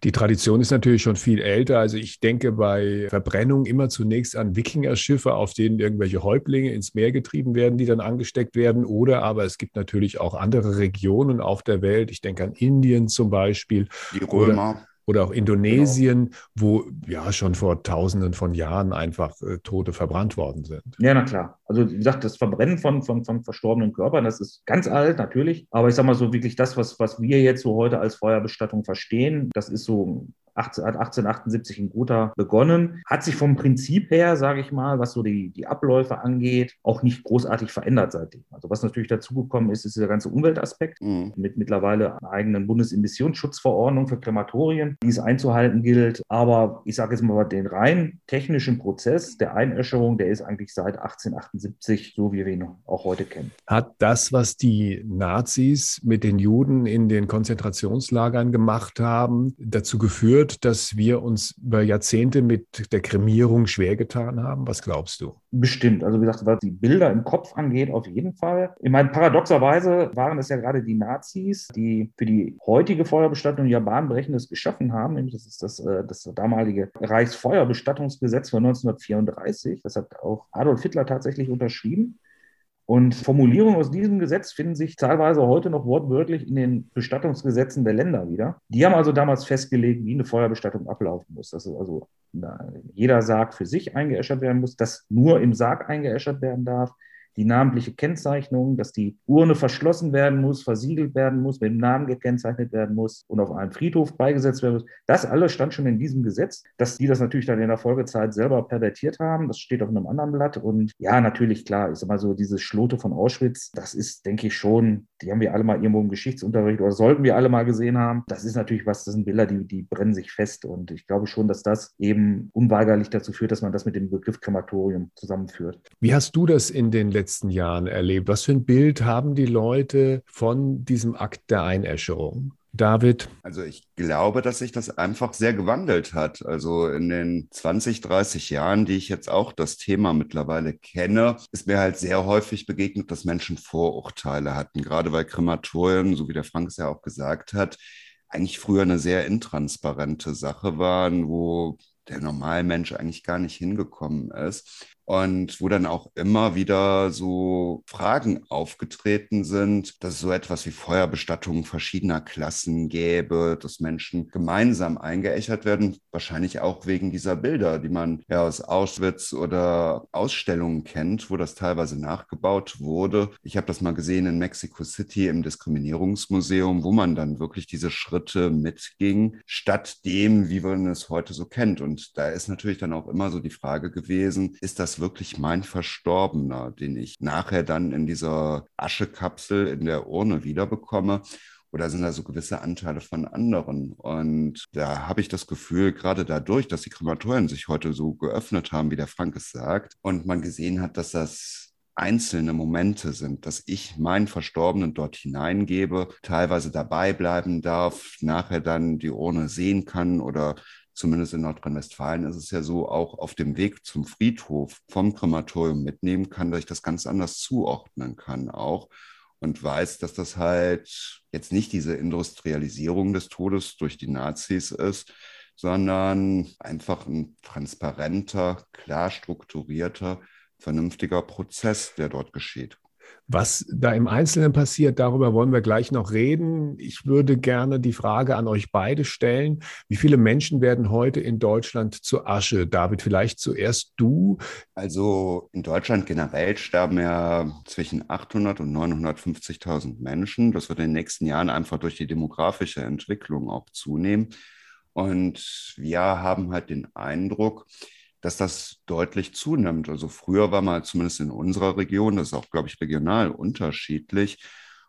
Die 0.03 0.11
Tradition 0.11 0.59
ist 0.59 0.71
natürlich 0.71 1.01
schon 1.01 1.15
viel 1.15 1.41
älter. 1.41 1.79
Also 1.79 1.97
ich 1.97 2.19
denke 2.19 2.51
bei 2.51 3.07
Verbrennung 3.09 3.65
immer 3.65 3.89
zunächst 3.89 4.35
an 4.35 4.55
Wikingerschiffe, 4.55 5.33
auf 5.33 5.53
denen 5.53 5.79
irgendwelche 5.79 6.23
Häuptlinge 6.23 6.73
ins 6.73 6.93
Meer 6.93 7.11
getrieben 7.11 7.55
werden, 7.55 7.77
die 7.77 7.85
dann 7.85 8.01
angesteckt 8.01 8.55
werden. 8.55 8.83
Oder 8.83 9.23
aber 9.23 9.45
es 9.45 9.57
gibt 9.57 9.75
natürlich 9.75 10.19
auch 10.19 10.35
andere 10.35 10.77
Regionen 10.77 11.39
auf 11.39 11.63
der 11.63 11.81
Welt. 11.81 12.11
Ich 12.11 12.21
denke 12.21 12.43
an 12.43 12.51
Indien 12.53 13.07
zum 13.07 13.29
Beispiel. 13.29 13.87
Die 14.13 14.23
Römer. 14.23 14.71
Oder 14.71 14.87
oder 15.05 15.23
auch 15.23 15.31
Indonesien, 15.31 16.25
genau. 16.25 16.37
wo 16.55 16.83
ja 17.07 17.31
schon 17.31 17.55
vor 17.55 17.83
Tausenden 17.83 18.33
von 18.33 18.53
Jahren 18.53 18.93
einfach 18.93 19.41
äh, 19.41 19.57
Tote 19.59 19.93
verbrannt 19.93 20.37
worden 20.37 20.63
sind. 20.63 20.83
Ja, 20.99 21.13
na 21.13 21.23
klar. 21.23 21.59
Also 21.65 21.89
wie 21.89 21.97
gesagt, 21.97 22.23
das 22.23 22.37
Verbrennen 22.37 22.77
von, 22.77 23.03
von, 23.03 23.23
von 23.23 23.43
verstorbenen 23.43 23.93
Körpern, 23.93 24.23
das 24.23 24.39
ist 24.39 24.65
ganz 24.65 24.87
alt 24.87 25.17
natürlich. 25.17 25.67
Aber 25.71 25.87
ich 25.87 25.95
sage 25.95 26.05
mal 26.05 26.15
so 26.15 26.33
wirklich 26.33 26.55
das, 26.55 26.77
was, 26.77 26.99
was 26.99 27.21
wir 27.21 27.41
jetzt 27.41 27.63
so 27.63 27.75
heute 27.75 27.99
als 27.99 28.15
Feuerbestattung 28.15 28.83
verstehen, 28.83 29.49
das 29.53 29.69
ist 29.69 29.85
so 29.85 30.27
18, 30.55 30.85
hat 30.85 30.95
1878 30.95 31.79
in 31.79 31.89
Gotha 31.89 32.33
begonnen, 32.35 33.01
hat 33.05 33.23
sich 33.23 33.35
vom 33.35 33.55
Prinzip 33.55 34.11
her, 34.11 34.37
sage 34.37 34.61
ich 34.61 34.71
mal, 34.71 34.99
was 34.99 35.13
so 35.13 35.23
die, 35.23 35.49
die 35.49 35.67
Abläufe 35.67 36.19
angeht, 36.19 36.75
auch 36.83 37.03
nicht 37.03 37.23
großartig 37.23 37.71
verändert 37.71 38.11
seitdem. 38.11 38.43
Also 38.51 38.69
was 38.69 38.83
natürlich 38.83 39.09
dazugekommen 39.09 39.71
ist, 39.71 39.85
ist 39.85 39.97
der 39.97 40.07
ganze 40.07 40.29
Umweltaspekt 40.29 41.01
mhm. 41.01 41.33
mit 41.35 41.57
mittlerweile 41.57 42.17
einer 42.17 42.31
eigenen 42.31 42.67
Bundesemissionsschutzverordnung 42.67 44.07
für 44.07 44.19
Krematorien, 44.19 44.97
die 45.03 45.09
es 45.09 45.19
einzuhalten 45.19 45.83
gilt. 45.83 46.21
Aber 46.27 46.81
ich 46.85 46.95
sage 46.95 47.13
jetzt 47.13 47.21
mal, 47.21 47.43
den 47.43 47.67
rein 47.67 48.19
technischen 48.27 48.79
Prozess 48.79 49.37
der 49.37 49.55
Einäscherung, 49.55 50.17
der 50.17 50.27
ist 50.27 50.41
eigentlich 50.41 50.73
seit 50.73 50.97
1878 50.97 52.13
so, 52.15 52.31
wie 52.31 52.45
wir 52.45 52.53
ihn 52.53 52.67
auch 52.85 53.05
heute 53.05 53.25
kennen. 53.25 53.51
Hat 53.67 53.93
das, 53.97 54.31
was 54.31 54.57
die 54.57 55.03
Nazis 55.05 56.01
mit 56.03 56.23
den 56.23 56.39
Juden 56.39 56.85
in 56.85 57.09
den 57.09 57.27
Konzentrationslagern 57.27 58.51
gemacht 58.51 58.99
haben, 58.99 59.55
dazu 59.57 59.97
geführt, 59.97 60.42
geführt, 60.43 60.65
dass 60.65 60.97
wir 60.97 61.21
uns 61.21 61.55
über 61.63 61.81
Jahrzehnte 61.81 62.41
mit 62.41 62.91
der 62.91 63.01
Kremierung 63.01 63.67
schwer 63.67 63.95
getan 63.95 64.43
haben? 64.43 64.67
Was 64.67 64.81
glaubst 64.81 65.21
du? 65.21 65.35
Bestimmt. 65.51 66.03
Also 66.03 66.21
wie 66.21 66.25
gesagt, 66.25 66.45
was 66.45 66.59
die 66.59 66.71
Bilder 66.71 67.11
im 67.11 67.23
Kopf 67.23 67.53
angeht, 67.55 67.91
auf 67.91 68.07
jeden 68.07 68.33
Fall. 68.33 68.75
Ich 68.79 68.91
meine, 68.91 69.09
paradoxerweise 69.09 70.11
waren 70.13 70.37
es 70.39 70.49
ja 70.49 70.57
gerade 70.57 70.83
die 70.83 70.95
Nazis, 70.95 71.67
die 71.75 72.11
für 72.17 72.25
die 72.25 72.57
heutige 72.65 73.05
Feuerbestattung 73.05 73.67
ja 73.67 73.79
bahnbrechendes 73.79 74.49
geschaffen 74.49 74.93
haben. 74.93 75.15
Nämlich 75.15 75.33
das 75.33 75.45
ist 75.45 75.63
das, 75.63 75.79
äh, 75.79 76.03
das 76.05 76.29
damalige 76.35 76.91
Reichsfeuerbestattungsgesetz 76.95 78.49
von 78.49 78.65
1934. 78.65 79.81
Das 79.81 79.95
hat 79.95 80.19
auch 80.19 80.47
Adolf 80.51 80.81
Hitler 80.81 81.05
tatsächlich 81.05 81.49
unterschrieben. 81.49 82.19
Und 82.85 83.15
Formulierungen 83.15 83.77
aus 83.77 83.91
diesem 83.91 84.19
Gesetz 84.19 84.51
finden 84.51 84.75
sich 84.75 84.97
teilweise 84.97 85.41
heute 85.41 85.69
noch 85.69 85.85
wortwörtlich 85.85 86.47
in 86.47 86.55
den 86.55 86.89
Bestattungsgesetzen 86.93 87.85
der 87.85 87.93
Länder 87.93 88.29
wieder. 88.29 88.61
Die 88.67 88.85
haben 88.85 88.93
also 88.93 89.13
damals 89.13 89.45
festgelegt, 89.45 90.03
wie 90.05 90.13
eine 90.13 90.25
Feuerbestattung 90.25 90.89
ablaufen 90.89 91.33
muss. 91.33 91.51
Dass 91.51 91.65
also 91.65 92.09
jeder 92.93 93.21
Sarg 93.21 93.53
für 93.53 93.65
sich 93.65 93.95
eingeäschert 93.95 94.41
werden 94.41 94.59
muss, 94.59 94.75
dass 94.75 95.05
nur 95.09 95.39
im 95.39 95.53
Sarg 95.53 95.89
eingeäschert 95.89 96.41
werden 96.41 96.65
darf, 96.65 96.91
die 97.35 97.45
namentliche 97.45 97.93
Kennzeichnung, 97.93 98.77
dass 98.77 98.91
die 98.91 99.17
Urne 99.25 99.55
verschlossen 99.55 100.13
werden 100.13 100.41
muss, 100.41 100.63
versiegelt 100.63 101.15
werden 101.15 101.41
muss, 101.41 101.59
mit 101.59 101.71
dem 101.71 101.77
Namen 101.77 102.07
gekennzeichnet 102.07 102.71
werden 102.71 102.95
muss 102.95 103.25
und 103.27 103.39
auf 103.39 103.51
einem 103.51 103.71
Friedhof 103.71 104.17
beigesetzt 104.17 104.63
werden 104.63 104.75
muss. 104.75 104.85
Das 105.05 105.25
alles 105.25 105.51
stand 105.51 105.73
schon 105.73 105.87
in 105.87 105.99
diesem 105.99 106.23
Gesetz. 106.23 106.63
Dass 106.77 106.97
die 106.97 107.07
das 107.07 107.19
natürlich 107.19 107.45
dann 107.45 107.61
in 107.61 107.67
der 107.67 107.77
Folgezeit 107.77 108.33
selber 108.33 108.67
pervertiert 108.67 109.19
haben, 109.19 109.47
das 109.47 109.59
steht 109.59 109.81
auf 109.81 109.89
einem 109.89 110.07
anderen 110.07 110.31
Blatt. 110.31 110.57
Und 110.57 110.91
ja, 110.97 111.19
natürlich, 111.21 111.65
klar, 111.65 111.95
sag 111.95 112.09
mal 112.09 112.19
so, 112.19 112.33
diese 112.33 112.57
Schlote 112.57 112.97
von 112.97 113.13
Auschwitz, 113.13 113.71
das 113.71 113.93
ist, 113.93 114.25
denke 114.25 114.47
ich, 114.47 114.55
schon, 114.55 115.07
die 115.23 115.31
haben 115.31 115.39
wir 115.39 115.53
alle 115.53 115.63
mal 115.63 115.77
irgendwo 115.77 116.01
im 116.01 116.09
Geschichtsunterricht 116.09 116.81
oder 116.81 116.91
sollten 116.91 117.23
wir 117.23 117.35
alle 117.35 117.49
mal 117.49 117.63
gesehen 117.63 117.97
haben. 117.97 118.23
Das 118.27 118.43
ist 118.43 118.55
natürlich 118.55 118.85
was, 118.85 119.03
das 119.05 119.13
sind 119.13 119.25
Bilder, 119.25 119.45
die, 119.45 119.65
die 119.65 119.83
brennen 119.83 120.13
sich 120.13 120.31
fest. 120.31 120.65
Und 120.65 120.91
ich 120.91 121.07
glaube 121.07 121.27
schon, 121.27 121.47
dass 121.47 121.63
das 121.63 121.95
eben 121.99 122.49
unweigerlich 122.53 123.09
dazu 123.09 123.31
führt, 123.31 123.51
dass 123.51 123.61
man 123.61 123.71
das 123.71 123.85
mit 123.85 123.95
dem 123.95 124.09
Begriff 124.09 124.39
Krematorium 124.39 125.11
zusammenführt. 125.15 125.79
Wie 125.99 126.13
hast 126.13 126.35
du 126.35 126.45
das 126.45 126.69
in 126.69 126.91
den 126.91 127.11
letzten 127.11 127.49
Jahren 127.49 127.87
erlebt? 127.87 128.27
Was 128.27 128.43
für 128.43 128.53
ein 128.53 128.65
Bild 128.65 129.03
haben 129.03 129.35
die 129.35 129.45
Leute 129.45 130.23
von 130.25 130.85
diesem 130.85 131.15
Akt 131.15 131.49
der 131.49 131.63
Einäscherung? 131.63 132.53
David? 132.73 133.29
Also 133.43 133.61
ich 133.63 133.87
glaube, 133.95 134.41
dass 134.41 134.59
sich 134.59 134.71
das 134.71 134.89
einfach 134.97 135.33
sehr 135.33 135.53
gewandelt 135.53 136.13
hat. 136.13 136.43
Also 136.45 136.87
in 136.87 137.09
den 137.09 137.47
20, 137.51 138.01
30 138.01 138.49
Jahren, 138.49 138.85
die 138.85 138.97
ich 138.97 139.09
jetzt 139.09 139.29
auch 139.29 139.53
das 139.53 139.77
Thema 139.77 140.13
mittlerweile 140.13 140.73
kenne, 140.73 141.37
ist 141.51 141.67
mir 141.67 141.77
halt 141.77 141.97
sehr 141.97 142.25
häufig 142.25 142.65
begegnet, 142.65 143.11
dass 143.11 143.25
Menschen 143.25 143.57
Vorurteile 143.57 144.55
hatten, 144.55 144.81
gerade 144.81 145.11
weil 145.11 145.25
Krematorien, 145.25 146.15
so 146.15 146.27
wie 146.27 146.33
der 146.33 146.43
Frank 146.43 146.69
es 146.69 146.77
ja 146.77 146.87
auch 146.87 147.03
gesagt 147.03 147.53
hat, 147.53 147.77
eigentlich 148.27 148.57
früher 148.57 148.81
eine 148.81 148.97
sehr 148.97 149.27
intransparente 149.27 150.33
Sache 150.33 150.79
waren, 150.79 151.27
wo 151.27 151.77
der 152.07 152.19
Normalmensch 152.19 152.91
eigentlich 152.93 153.23
gar 153.23 153.37
nicht 153.37 153.55
hingekommen 153.55 154.31
ist. 154.31 154.87
Und 155.05 155.59
wo 155.59 155.69
dann 155.69 155.85
auch 155.85 156.11
immer 156.15 156.55
wieder 156.55 157.11
so 157.11 157.83
Fragen 157.87 158.43
aufgetreten 158.49 159.43
sind, 159.43 160.03
dass 160.03 160.15
es 160.15 160.19
so 160.19 160.31
etwas 160.31 160.65
wie 160.65 160.71
Feuerbestattungen 160.71 161.63
verschiedener 161.63 162.21
Klassen 162.21 162.89
gäbe, 162.89 163.57
dass 163.61 163.79
Menschen 163.79 164.29
gemeinsam 164.29 164.97
eingeächert 164.97 165.65
werden, 165.65 165.97
wahrscheinlich 166.11 166.59
auch 166.61 166.85
wegen 166.85 167.11
dieser 167.11 167.35
Bilder, 167.35 167.79
die 167.79 167.89
man 167.89 168.23
ja 168.29 168.43
aus 168.43 168.61
Auschwitz 168.61 169.33
oder 169.33 170.07
Ausstellungen 170.11 170.83
kennt, 170.83 171.29
wo 171.29 171.37
das 171.37 171.55
teilweise 171.55 171.99
nachgebaut 171.99 172.79
wurde. 172.79 173.31
Ich 173.43 173.57
habe 173.57 173.67
das 173.67 173.81
mal 173.81 173.93
gesehen 173.93 174.25
in 174.25 174.37
Mexico 174.37 174.83
City 174.83 175.27
im 175.27 175.43
Diskriminierungsmuseum, 175.43 176.83
wo 176.83 176.91
man 176.91 177.15
dann 177.15 177.39
wirklich 177.39 177.67
diese 177.67 177.91
Schritte 177.91 178.49
mitging, 178.49 179.37
statt 179.45 180.05
dem, 180.05 180.49
wie 180.49 180.61
man 180.61 180.87
es 180.87 181.09
heute 181.09 181.33
so 181.33 181.45
kennt. 181.45 181.81
Und 181.81 182.17
da 182.17 182.29
ist 182.29 182.47
natürlich 182.47 182.77
dann 182.77 182.93
auch 182.93 183.07
immer 183.07 183.31
so 183.31 183.39
die 183.39 183.49
Frage 183.49 183.91
gewesen, 183.91 184.57
ist 184.61 184.79
das 184.79 184.92
wirklich 184.99 185.37
mein 185.37 185.63
Verstorbener, 185.63 186.71
den 186.71 186.97
ich 186.97 187.19
nachher 187.19 187.63
dann 187.63 187.91
in 187.91 188.05
dieser 188.05 188.65
Aschekapsel 188.77 189.67
in 189.67 189.85
der 189.85 190.07
Urne 190.07 190.43
wiederbekomme? 190.43 191.21
Oder 191.71 191.89
sind 191.89 192.03
da 192.03 192.11
so 192.11 192.21
gewisse 192.21 192.61
Anteile 192.61 193.01
von 193.01 193.25
anderen? 193.25 193.93
Und 193.93 194.65
da 194.73 195.07
habe 195.07 195.21
ich 195.21 195.27
das 195.27 195.47
Gefühl, 195.47 195.91
gerade 195.91 196.23
dadurch, 196.23 196.67
dass 196.67 196.81
die 196.81 196.91
Krematorien 196.91 197.47
sich 197.47 197.67
heute 197.67 197.93
so 197.93 198.13
geöffnet 198.13 198.71
haben, 198.71 198.91
wie 198.91 198.95
der 198.95 199.07
Frank 199.07 199.35
es 199.35 199.49
sagt, 199.49 199.95
und 200.01 200.27
man 200.27 200.41
gesehen 200.41 200.81
hat, 200.81 200.97
dass 200.97 201.11
das 201.11 201.73
einzelne 201.95 202.53
Momente 202.53 203.13
sind, 203.13 203.45
dass 203.45 203.63
ich 203.65 203.97
meinen 203.97 204.27
Verstorbenen 204.27 204.93
dort 204.93 205.15
hineingebe, 205.15 206.09
teilweise 206.21 206.71
dabei 206.71 207.13
bleiben 207.13 207.61
darf, 207.61 208.17
nachher 208.21 208.61
dann 208.61 208.97
die 208.99 209.11
Urne 209.11 209.49
sehen 209.49 209.85
kann 209.85 210.19
oder 210.19 210.55
zumindest 210.93 211.33
in 211.33 211.41
Nordrhein-Westfalen 211.41 212.25
ist 212.25 212.35
es 212.35 212.51
ja 212.51 212.61
so, 212.61 212.87
auch 212.87 213.17
auf 213.17 213.35
dem 213.35 213.57
Weg 213.57 213.85
zum 213.85 214.05
Friedhof 214.05 214.79
vom 214.89 215.15
Krematorium 215.15 215.83
mitnehmen 215.83 216.29
kann, 216.29 216.51
dass 216.51 216.59
ich 216.59 216.65
das 216.65 216.81
ganz 216.81 217.05
anders 217.05 217.37
zuordnen 217.39 218.15
kann 218.15 218.49
auch 218.49 218.89
und 219.39 219.61
weiß, 219.61 219.97
dass 219.97 220.13
das 220.13 220.37
halt 220.37 221.21
jetzt 221.31 221.51
nicht 221.51 221.73
diese 221.73 221.95
Industrialisierung 221.95 223.13
des 223.13 223.27
Todes 223.29 223.75
durch 223.77 223.97
die 223.97 224.07
Nazis 224.07 224.71
ist, 224.71 225.13
sondern 225.55 226.47
einfach 226.59 227.05
ein 227.07 227.37
transparenter, 227.41 228.65
klar 228.71 229.11
strukturierter, 229.11 230.21
vernünftiger 230.59 231.21
Prozess, 231.21 231.93
der 231.95 232.09
dort 232.09 232.33
geschieht. 232.33 232.77
Was 233.27 233.65
da 233.73 233.93
im 233.93 234.07
Einzelnen 234.07 234.51
passiert, 234.51 234.99
darüber 234.99 235.33
wollen 235.33 235.53
wir 235.53 235.61
gleich 235.61 235.91
noch 235.91 236.11
reden. 236.11 236.77
Ich 236.77 237.05
würde 237.05 237.37
gerne 237.37 237.79
die 237.79 237.93
Frage 237.93 238.35
an 238.35 238.47
euch 238.47 238.71
beide 238.71 239.05
stellen. 239.05 239.63
Wie 239.87 239.95
viele 239.95 240.17
Menschen 240.17 240.59
werden 240.59 240.89
heute 240.89 241.21
in 241.21 241.39
Deutschland 241.39 241.95
zu 241.95 242.25
Asche? 242.25 242.67
David, 242.67 243.01
vielleicht 243.01 243.39
zuerst 243.39 243.93
du. 243.95 244.39
Also 244.75 245.49
in 245.53 245.63
Deutschland 245.63 246.05
generell 246.05 246.57
sterben 246.57 246.99
ja 246.99 247.49
zwischen 247.65 248.03
800 248.09 248.59
und 248.59 248.75
950.000 248.75 250.01
Menschen. 250.01 250.51
Das 250.51 250.67
wird 250.67 250.79
in 250.79 250.85
den 250.85 250.93
nächsten 250.93 251.25
Jahren 251.25 251.49
einfach 251.49 251.79
durch 251.79 251.95
die 251.95 252.07
demografische 252.07 252.81
Entwicklung 252.81 253.49
auch 253.49 253.69
zunehmen. 253.71 254.29
Und 254.91 255.73
wir 255.77 255.99
haben 255.99 256.51
halt 256.51 256.69
den 256.69 256.87
Eindruck, 256.93 257.65
dass 258.23 258.37
das 258.37 258.81
deutlich 258.85 259.35
zunimmt. 259.35 259.89
Also 259.89 260.07
früher 260.07 260.49
war 260.51 260.61
mal 260.61 260.83
zumindest 260.85 261.19
in 261.19 261.29
unserer 261.29 261.77
Region, 261.77 262.15
das 262.15 262.27
ist 262.29 262.33
auch, 262.33 262.49
glaube 262.49 262.69
ich, 262.69 262.79
regional 262.79 263.29
unterschiedlich, 263.29 264.41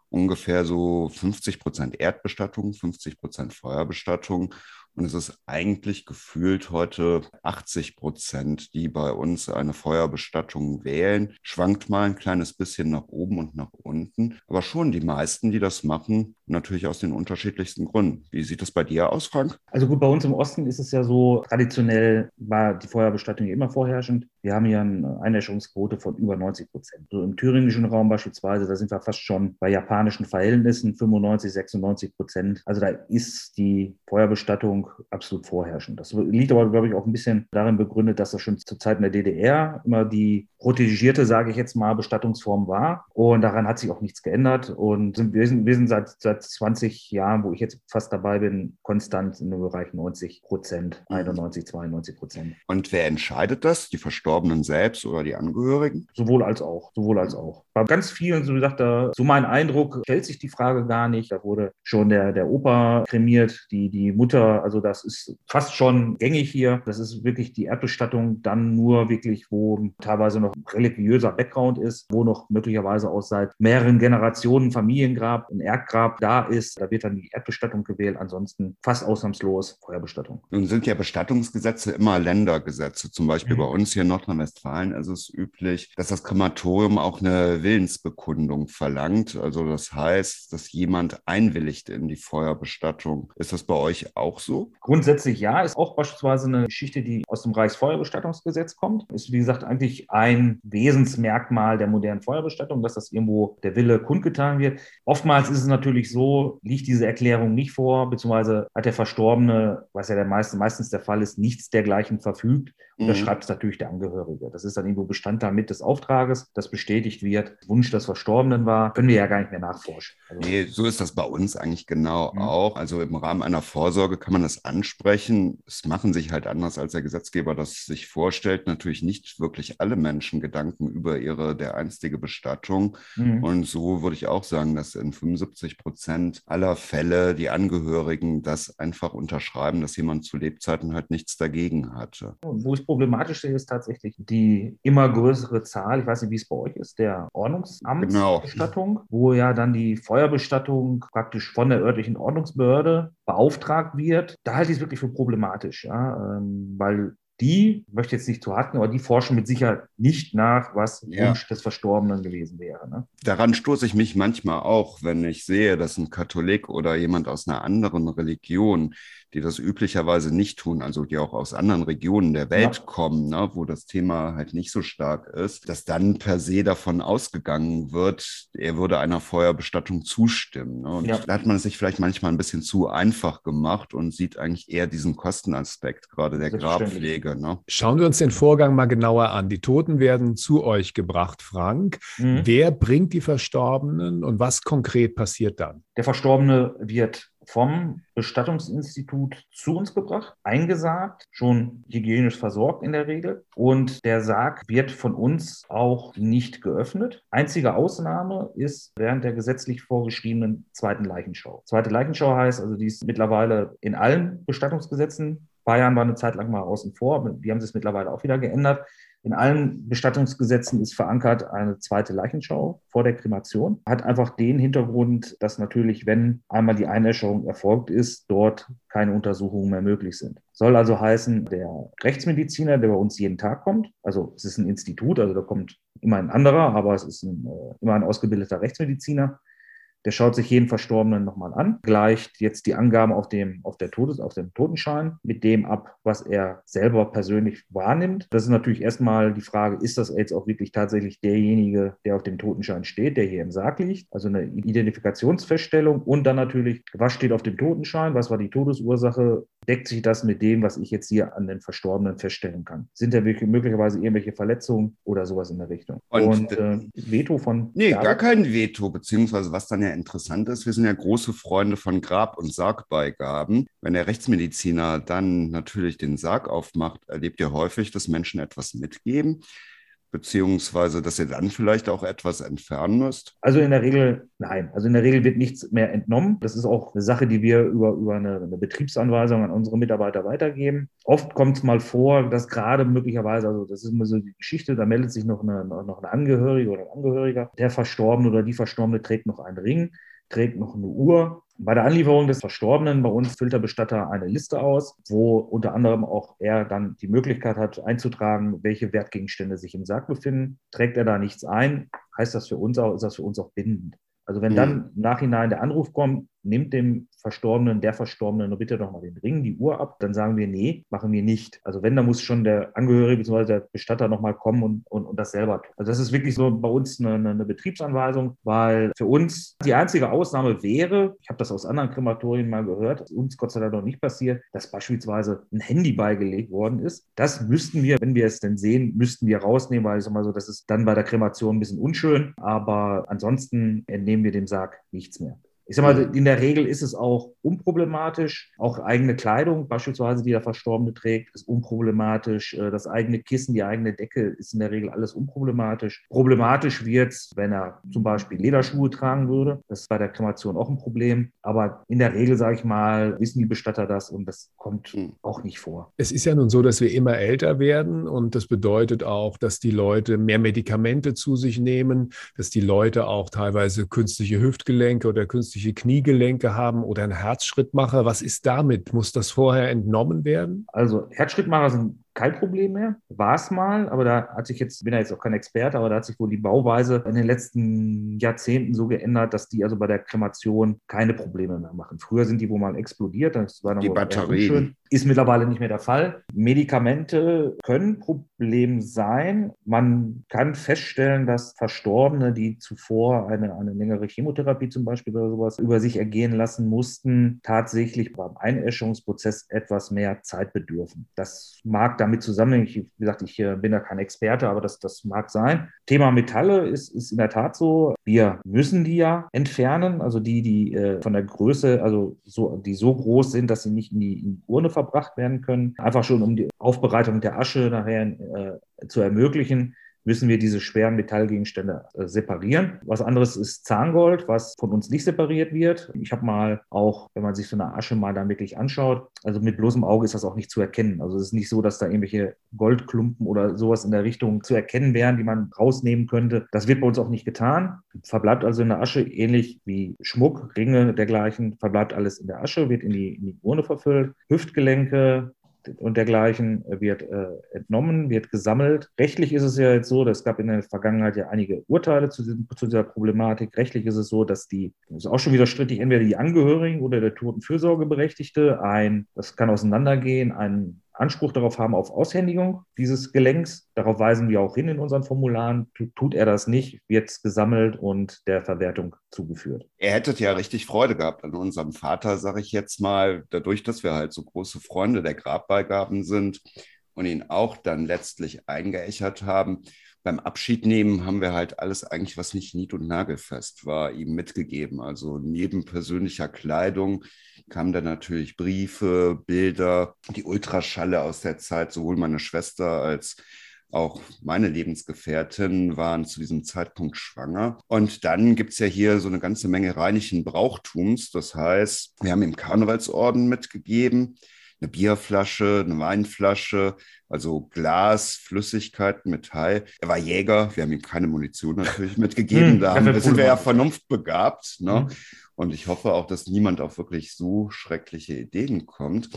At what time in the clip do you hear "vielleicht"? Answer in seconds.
181.76-181.98, 281.50-281.88